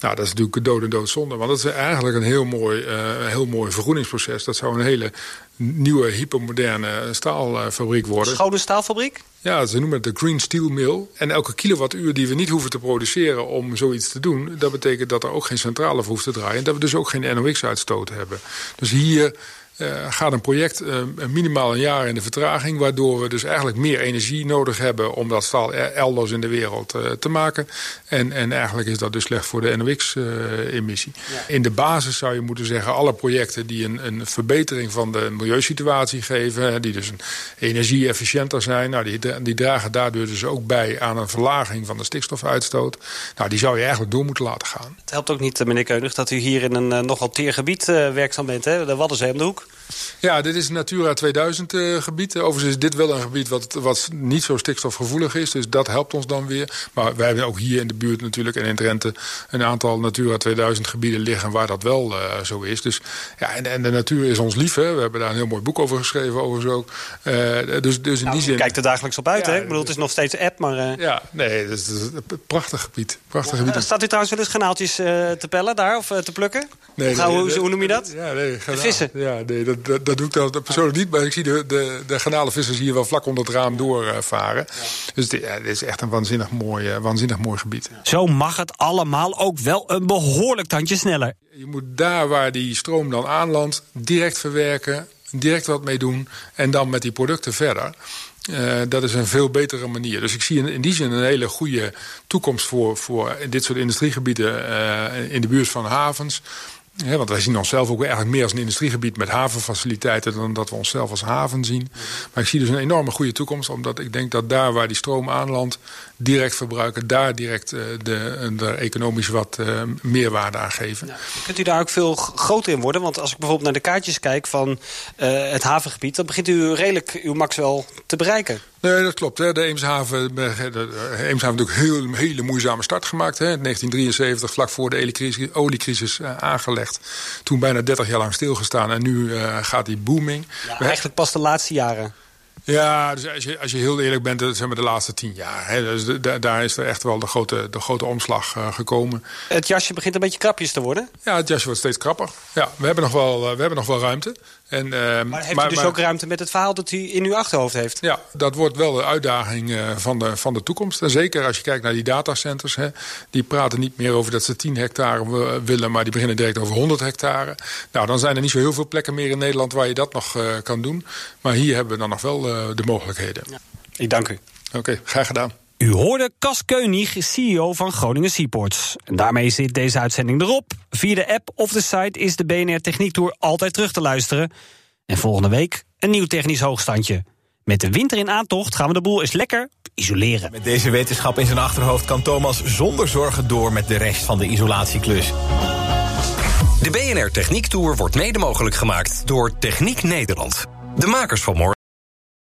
Nou, 0.00 0.14
dat 0.14 0.24
is 0.24 0.30
natuurlijk 0.30 0.64
dood 0.64 0.82
en 0.82 0.90
doodzonde. 0.90 1.36
Want 1.36 1.50
dat 1.50 1.58
is 1.58 1.64
eigenlijk 1.64 2.16
een 2.16 2.22
heel 2.22 2.44
mooi, 2.44 2.84
heel 3.26 3.46
mooi 3.46 3.72
vergroeningsproces. 3.72 4.44
Dat 4.44 4.56
zou 4.56 4.74
een 4.74 4.84
hele 4.84 5.12
nieuwe, 5.56 6.10
hypermoderne 6.10 7.08
staalfabriek 7.10 8.06
worden. 8.06 8.34
Schone 8.34 8.58
staalfabriek? 8.58 9.20
Ja, 9.40 9.66
ze 9.66 9.78
noemen 9.78 10.02
het 10.02 10.04
de 10.04 10.20
Green 10.20 10.40
Steel 10.40 10.68
Mill. 10.68 11.00
En 11.14 11.30
elke 11.30 11.54
kilowattuur 11.54 12.14
die 12.14 12.28
we 12.28 12.34
niet 12.34 12.48
hoeven 12.48 12.70
te 12.70 12.78
produceren 12.78 13.46
om 13.46 13.76
zoiets 13.76 14.08
te 14.08 14.20
doen... 14.20 14.54
dat 14.58 14.72
betekent 14.72 15.08
dat 15.08 15.24
er 15.24 15.30
ook 15.30 15.46
geen 15.46 15.58
centrale 15.58 16.02
voor 16.02 16.12
hoeft 16.12 16.24
te 16.24 16.32
draaien. 16.32 16.58
En 16.58 16.64
dat 16.64 16.74
we 16.74 16.80
dus 16.80 16.94
ook 16.94 17.08
geen 17.08 17.34
NOx-uitstoot 17.34 18.08
hebben. 18.08 18.40
Dus 18.76 18.90
hier 18.90 19.34
uh, 19.76 20.12
gaat 20.12 20.32
een 20.32 20.40
project 20.40 20.82
uh, 20.82 21.02
minimaal 21.28 21.72
een 21.72 21.80
jaar 21.80 22.08
in 22.08 22.14
de 22.14 22.22
vertraging... 22.22 22.78
waardoor 22.78 23.20
we 23.20 23.28
dus 23.28 23.44
eigenlijk 23.44 23.76
meer 23.76 24.00
energie 24.00 24.46
nodig 24.46 24.78
hebben... 24.78 25.14
om 25.14 25.28
dat 25.28 25.44
staal 25.44 25.74
elders 25.74 26.30
in 26.30 26.40
de 26.40 26.48
wereld 26.48 26.94
uh, 26.94 27.10
te 27.10 27.28
maken. 27.28 27.68
En, 28.06 28.32
en 28.32 28.52
eigenlijk 28.52 28.88
is 28.88 28.98
dat 28.98 29.12
dus 29.12 29.24
slecht 29.24 29.46
voor 29.46 29.60
de 29.60 29.76
NOx-emissie. 29.76 31.12
Ja. 31.14 31.54
In 31.54 31.62
de 31.62 31.70
basis 31.70 32.18
zou 32.18 32.34
je 32.34 32.40
moeten 32.40 32.66
zeggen... 32.66 32.94
alle 32.94 33.12
projecten 33.12 33.66
die 33.66 33.84
een, 33.84 34.06
een 34.06 34.26
verbetering 34.26 34.92
van 34.92 35.12
de 35.12 35.30
milieusituatie 35.30 36.22
geven... 36.22 36.82
die 36.82 36.92
dus 36.92 37.08
een 37.08 37.20
energie-efficiënter 37.58 38.62
zijn... 38.62 38.90
Nou, 38.90 39.04
die, 39.04 39.42
die 39.42 39.54
dragen 39.54 39.92
daardoor 39.92 40.26
dus 40.26 40.44
ook 40.44 40.66
bij 40.66 41.00
aan 41.00 41.16
een 41.16 41.28
verlaging 41.28 41.86
van 41.86 41.96
de 41.96 42.04
stikstofuitstoot. 42.04 42.98
Nou, 43.36 43.48
die 43.48 43.58
zou 43.58 43.76
je 43.76 43.82
eigenlijk 43.82 44.12
door 44.12 44.24
moeten 44.24 44.44
laten 44.44 44.66
gaan. 44.66 44.96
Het 45.00 45.10
helpt 45.10 45.30
ook 45.30 45.40
niet, 45.40 45.64
meneer 45.66 45.84
Keunig, 45.84 46.14
dat 46.14 46.30
u 46.30 46.36
hier 46.36 46.62
in 46.62 46.74
een 46.74 47.06
nogal 47.06 47.30
teer 47.30 47.52
gebied 47.52 47.84
werkzaam 47.84 48.46
bent. 48.46 48.64
Hè? 48.64 48.86
De 48.86 48.96
Waddenzee 48.96 49.32
om 49.32 49.38
de 49.38 49.44
hoek. 49.44 49.61
Ja, 50.18 50.40
dit 50.40 50.54
is 50.54 50.68
Natura 50.68 51.12
2000 51.12 51.72
uh, 51.72 52.02
gebied. 52.02 52.38
Overigens 52.38 52.74
is 52.74 52.78
dit 52.78 52.94
wel 52.94 53.14
een 53.14 53.20
gebied 53.20 53.48
wat, 53.48 53.72
wat 53.72 54.08
niet 54.12 54.42
zo 54.42 54.56
stikstofgevoelig 54.56 55.34
is. 55.34 55.50
Dus 55.50 55.68
dat 55.68 55.86
helpt 55.86 56.14
ons 56.14 56.26
dan 56.26 56.46
weer. 56.46 56.88
Maar 56.92 57.16
wij 57.16 57.26
hebben 57.26 57.46
ook 57.46 57.58
hier 57.58 57.80
in 57.80 57.86
de 57.86 57.94
buurt 57.94 58.20
natuurlijk 58.20 58.56
en 58.56 58.64
in 58.64 58.76
Drenthe... 58.76 59.14
een 59.50 59.62
aantal 59.62 59.98
Natura 59.98 60.36
2000 60.36 60.86
gebieden 60.86 61.20
liggen 61.20 61.50
waar 61.50 61.66
dat 61.66 61.82
wel 61.82 62.10
uh, 62.10 62.40
zo 62.42 62.60
is. 62.60 62.82
Dus, 62.82 63.00
ja, 63.38 63.54
en, 63.54 63.66
en, 63.66 63.82
de 63.82 63.90
natuur 63.90 64.24
is 64.24 64.38
ons 64.38 64.54
lief. 64.54 64.74
Hè. 64.74 64.94
We 64.94 65.00
hebben 65.00 65.20
daar 65.20 65.30
een 65.30 65.36
heel 65.36 65.46
mooi 65.46 65.62
boek 65.62 65.78
over 65.78 65.96
geschreven. 65.96 66.42
Overigens 66.42 66.74
ook. 66.74 66.90
Uh, 67.22 67.80
dus, 67.80 68.02
dus 68.02 68.18
in 68.18 68.24
nou, 68.24 68.36
die 68.36 68.46
zin... 68.46 68.56
kijkt 68.56 68.76
er 68.76 68.82
dagelijks 68.82 69.18
op 69.18 69.28
uit. 69.28 69.46
Ja, 69.46 69.52
hè? 69.52 69.58
Ik 69.58 69.62
bedoel, 69.62 69.80
het 69.80 69.88
is 69.88 69.96
nog 69.96 70.10
steeds 70.10 70.38
app, 70.38 70.58
maar... 70.58 71.00
Ja, 71.00 71.22
nee, 71.30 71.62
het 71.62 71.70
is, 71.70 71.86
het 71.86 71.96
is 71.96 72.02
een 72.02 72.40
prachtig 72.46 72.80
gebied. 72.80 73.18
Prachtig 73.28 73.58
gebied. 73.58 73.82
Staat 73.82 74.02
u 74.02 74.06
trouwens 74.06 74.34
wel 74.34 74.44
eens 74.44 74.54
granaaltjes 74.54 74.94
te 74.94 75.46
pellen 75.48 75.76
daar 75.76 75.96
of 75.96 76.06
te 76.06 76.32
plukken? 76.32 76.68
Nee, 76.94 77.14
nee, 77.14 77.26
hoe, 77.26 77.58
hoe, 77.58 77.68
noem 77.68 77.82
je 77.82 77.88
dat? 77.88 78.12
Ja, 78.14 78.32
nee, 78.32 78.58
vissen? 78.60 79.10
Ja, 79.14 79.42
nee, 79.54 79.64
dat, 79.64 79.84
dat, 79.84 80.04
dat 80.06 80.16
doe 80.16 80.26
ik 80.26 80.32
dan 80.32 80.62
persoonlijk 80.62 80.96
niet. 80.96 81.10
Maar 81.10 81.22
ik 81.22 81.32
zie 81.32 81.42
de, 81.42 81.64
de, 81.66 82.00
de 82.06 82.18
garnalenvissers 82.18 82.78
hier 82.78 82.94
wel 82.94 83.04
vlak 83.04 83.26
onder 83.26 83.44
het 83.44 83.54
raam 83.54 83.76
doorvaren. 83.76 84.66
Ja. 84.68 84.86
Dus 85.14 85.28
dit, 85.28 85.40
ja, 85.40 85.56
dit, 85.56 85.66
is 85.66 85.82
echt 85.82 86.00
een 86.00 86.08
waanzinnig 86.08 86.50
mooi, 86.50 86.98
waanzinnig 86.98 87.38
mooi 87.38 87.58
gebied. 87.58 87.90
Zo 88.02 88.26
mag 88.26 88.56
het 88.56 88.76
allemaal 88.76 89.38
ook 89.38 89.58
wel 89.58 89.84
een 89.86 90.06
behoorlijk 90.06 90.68
tandje 90.68 90.96
sneller. 90.96 91.34
Je 91.50 91.66
moet 91.66 91.84
daar 91.84 92.28
waar 92.28 92.52
die 92.52 92.74
stroom 92.74 93.10
dan 93.10 93.26
aanlandt, 93.26 93.82
direct 93.92 94.38
verwerken, 94.38 95.08
direct 95.30 95.66
wat 95.66 95.84
mee 95.84 95.98
doen. 95.98 96.28
En 96.54 96.70
dan 96.70 96.90
met 96.90 97.02
die 97.02 97.12
producten 97.12 97.52
verder. 97.52 97.94
Uh, 98.50 98.80
dat 98.88 99.02
is 99.02 99.14
een 99.14 99.26
veel 99.26 99.50
betere 99.50 99.86
manier. 99.86 100.20
Dus 100.20 100.34
ik 100.34 100.42
zie 100.42 100.58
in, 100.58 100.68
in, 100.68 100.80
die 100.80 100.94
zin 100.94 101.10
een 101.10 101.24
hele 101.24 101.48
goede 101.48 101.94
toekomst 102.26 102.66
voor, 102.66 102.96
voor 102.96 103.36
dit 103.48 103.64
soort 103.64 103.78
industriegebieden 103.78 104.68
uh, 104.68 105.32
in 105.32 105.40
de 105.40 105.48
buurt 105.48 105.68
van 105.68 105.84
havens. 105.84 106.42
Ja, 106.96 107.16
want 107.16 107.28
wij 107.28 107.40
zien 107.40 107.56
onszelf 107.56 107.90
ook 107.90 108.00
eigenlijk 108.00 108.30
meer 108.30 108.42
als 108.42 108.52
een 108.52 108.58
industriegebied 108.58 109.16
met 109.16 109.28
havenfaciliteiten 109.28 110.34
dan 110.34 110.52
dat 110.52 110.70
we 110.70 110.76
onszelf 110.76 111.10
als 111.10 111.22
haven 111.22 111.64
zien. 111.64 111.88
Maar 112.32 112.42
ik 112.42 112.48
zie 112.48 112.60
dus 112.60 112.68
een 112.68 112.78
enorme 112.78 113.10
goede 113.10 113.32
toekomst, 113.32 113.68
omdat 113.68 113.98
ik 113.98 114.12
denk 114.12 114.30
dat 114.30 114.48
daar 114.48 114.72
waar 114.72 114.88
die 114.88 114.96
stroom 114.96 115.30
aanlandt, 115.30 115.78
direct 116.16 116.56
verbruiken, 116.56 117.06
daar 117.06 117.34
direct 117.34 117.72
uh, 117.72 117.80
de, 118.02 118.48
de 118.56 118.70
economisch 118.70 119.28
wat 119.28 119.56
uh, 119.60 119.82
meerwaarde 120.02 120.58
aan 120.58 120.72
geven. 120.72 121.16
Kunt 121.44 121.58
u 121.58 121.62
daar 121.62 121.80
ook 121.80 121.88
veel 121.88 122.14
groter 122.14 122.72
in 122.72 122.80
worden? 122.80 123.02
Want 123.02 123.18
als 123.18 123.32
ik 123.32 123.38
bijvoorbeeld 123.38 123.72
naar 123.72 123.82
de 123.82 123.88
kaartjes 123.88 124.20
kijk 124.20 124.46
van 124.46 124.78
het 125.16 125.62
havengebied, 125.62 126.16
dan 126.16 126.26
begint 126.26 126.48
u 126.48 126.74
redelijk 126.74 127.20
uw 127.22 127.34
max 127.34 127.56
wel 127.56 127.86
te 128.06 128.16
bereiken. 128.16 128.60
Nee, 128.82 129.02
dat 129.02 129.14
klopt. 129.14 129.38
Hè. 129.38 129.52
De 129.52 129.62
Eemshaven, 129.62 130.34
de 130.34 130.42
Eemshaven 131.18 131.56
natuurlijk 131.56 131.78
een 131.78 131.84
heel, 131.84 132.14
hele 132.14 132.42
moeizame 132.42 132.82
start 132.82 133.04
gemaakt. 133.04 133.38
Hè. 133.38 133.52
In 133.52 133.62
1973, 133.62 134.52
vlak 134.52 134.68
voor 134.68 134.90
de 134.90 135.50
oliecrisis, 135.52 136.18
uh, 136.18 136.36
aangelegd. 136.36 137.00
Toen 137.42 137.58
bijna 137.58 137.82
30 137.82 138.08
jaar 138.08 138.18
lang 138.18 138.34
stilgestaan 138.34 138.90
en 138.90 139.02
nu 139.02 139.28
uh, 139.28 139.58
gaat 139.62 139.86
die 139.86 139.96
booming. 139.96 140.46
Ja, 140.68 140.80
eigenlijk 140.80 141.14
pas 141.14 141.32
de 141.32 141.38
laatste 141.38 141.74
jaren. 141.74 142.14
Ja, 142.64 143.14
dus 143.14 143.28
als 143.28 143.44
je, 143.44 143.58
als 143.58 143.70
je 143.70 143.76
heel 143.76 144.00
eerlijk 144.00 144.22
bent, 144.22 144.38
dat 144.38 144.56
zijn 144.56 144.68
we 144.68 144.74
de 144.74 144.82
laatste 144.82 145.14
tien 145.14 145.32
jaar. 145.34 145.68
Hè. 145.68 145.82
Dus 145.82 146.04
de, 146.04 146.38
daar 146.38 146.64
is 146.64 146.76
er 146.76 146.86
echt 146.86 147.02
wel 147.02 147.18
de 147.18 147.26
grote, 147.26 147.70
de 147.70 147.80
grote 147.80 148.04
omslag 148.04 148.54
uh, 148.56 148.72
gekomen. 148.72 149.24
Het 149.48 149.68
jasje 149.68 149.94
begint 149.94 150.14
een 150.14 150.20
beetje 150.20 150.38
krapjes 150.38 150.72
te 150.72 150.80
worden? 150.80 151.08
Ja, 151.24 151.36
het 151.36 151.48
jasje 151.48 151.64
wordt 151.64 151.80
steeds 151.80 151.98
krapper. 151.98 152.30
Ja, 152.52 152.70
we 152.76 152.86
hebben 152.86 153.04
nog 153.04 153.12
wel, 153.12 153.40
we 153.40 153.60
hebben 153.60 153.74
nog 153.74 153.86
wel 153.86 154.00
ruimte. 154.00 154.36
En, 154.72 154.86
uh, 154.86 154.92
maar 155.22 155.42
heeft 155.42 155.54
maar, 155.54 155.66
u 155.66 155.68
dus 155.68 155.78
maar, 155.78 155.86
ook 155.86 155.98
ruimte 155.98 156.26
met 156.26 156.38
het 156.38 156.50
verhaal 156.50 156.74
dat 156.74 156.90
u 156.90 157.14
in 157.14 157.24
uw 157.24 157.36
achterhoofd 157.36 157.74
heeft? 157.74 157.98
Ja, 158.00 158.20
dat 158.32 158.54
wordt 158.54 158.76
wel 158.76 158.92
de 158.92 159.04
uitdaging 159.04 159.76
van, 159.96 160.18
de, 160.18 160.36
van 160.36 160.54
de 160.54 160.62
toekomst. 160.62 161.02
En 161.02 161.10
zeker 161.10 161.46
als 161.46 161.56
je 161.56 161.62
kijkt 161.62 161.82
naar 161.82 161.92
die 161.92 162.02
datacenters. 162.02 162.74
Hè, 162.74 162.88
die 163.30 163.42
praten 163.42 163.80
niet 163.80 163.96
meer 163.96 164.12
over 164.12 164.32
dat 164.32 164.44
ze 164.44 164.56
10 164.56 164.76
hectare 164.76 165.60
willen, 165.64 165.90
maar 165.90 166.02
die 166.02 166.12
beginnen 166.12 166.36
direct 166.36 166.58
over 166.58 166.74
100 166.74 167.00
hectare. 167.00 167.54
Nou, 167.92 168.06
dan 168.06 168.18
zijn 168.18 168.36
er 168.36 168.42
niet 168.42 168.50
zo 168.50 168.58
heel 168.58 168.72
veel 168.72 168.88
plekken 168.88 169.14
meer 169.14 169.30
in 169.30 169.38
Nederland 169.38 169.72
waar 169.72 169.88
je 169.88 169.94
dat 169.94 170.12
nog 170.12 170.36
kan 170.62 170.82
doen. 170.82 171.06
Maar 171.40 171.52
hier 171.52 171.74
hebben 171.74 171.92
we 171.92 171.98
dan 171.98 172.08
nog 172.08 172.20
wel 172.20 172.40
de 172.74 172.82
mogelijkheden. 172.84 173.42
Ja. 173.50 173.58
Ik 173.96 174.10
dank 174.10 174.28
u. 174.28 174.38
Oké, 174.68 174.78
okay, 174.78 175.00
graag 175.04 175.26
gedaan. 175.26 175.61
U 175.82 175.92
hoorde 175.92 176.30
Cas 176.38 176.64
Keunig, 176.64 177.16
CEO 177.18 177.72
van 177.72 177.92
Groningen 177.92 178.30
Seaports. 178.30 178.96
En 179.04 179.16
daarmee 179.16 179.50
zit 179.50 179.74
deze 179.74 179.98
uitzending 179.98 180.40
erop. 180.40 180.72
Via 180.90 181.14
de 181.14 181.34
app 181.34 181.50
of 181.54 181.72
de 181.72 181.80
site 181.80 182.18
is 182.18 182.36
de 182.36 182.44
BNR 182.44 182.80
Techniek 182.80 183.12
Tour 183.12 183.34
altijd 183.38 183.72
terug 183.72 183.92
te 183.92 184.00
luisteren. 184.00 184.52
En 185.06 185.16
volgende 185.16 185.48
week 185.48 185.84
een 185.98 186.10
nieuw 186.10 186.26
technisch 186.26 186.60
hoogstandje. 186.60 187.24
Met 187.64 187.80
de 187.80 187.90
winter 187.90 188.18
in 188.18 188.30
aantocht 188.30 188.74
gaan 188.74 188.88
we 188.88 188.92
de 188.92 189.00
boel 189.00 189.20
eens 189.20 189.32
lekker 189.32 189.68
isoleren. 189.94 190.50
Met 190.50 190.64
deze 190.64 190.90
wetenschap 190.90 191.38
in 191.38 191.46
zijn 191.46 191.58
achterhoofd 191.58 192.04
kan 192.04 192.22
Thomas 192.22 192.64
zonder 192.64 193.08
zorgen 193.08 193.48
door 193.48 193.72
met 193.72 193.88
de 193.88 193.96
rest 193.96 194.24
van 194.24 194.38
de 194.38 194.46
isolatieklus. 194.46 195.26
De 196.82 196.90
BNR 196.90 197.30
Techniek 197.30 197.66
Tour 197.66 197.96
wordt 197.96 198.14
mede 198.14 198.38
mogelijk 198.38 198.74
gemaakt 198.74 199.22
door 199.26 199.58
Techniek 199.58 200.02
Nederland. 200.02 200.64
De 200.96 201.06
makers 201.06 201.42
van 201.42 201.56
morgen. 201.56 201.81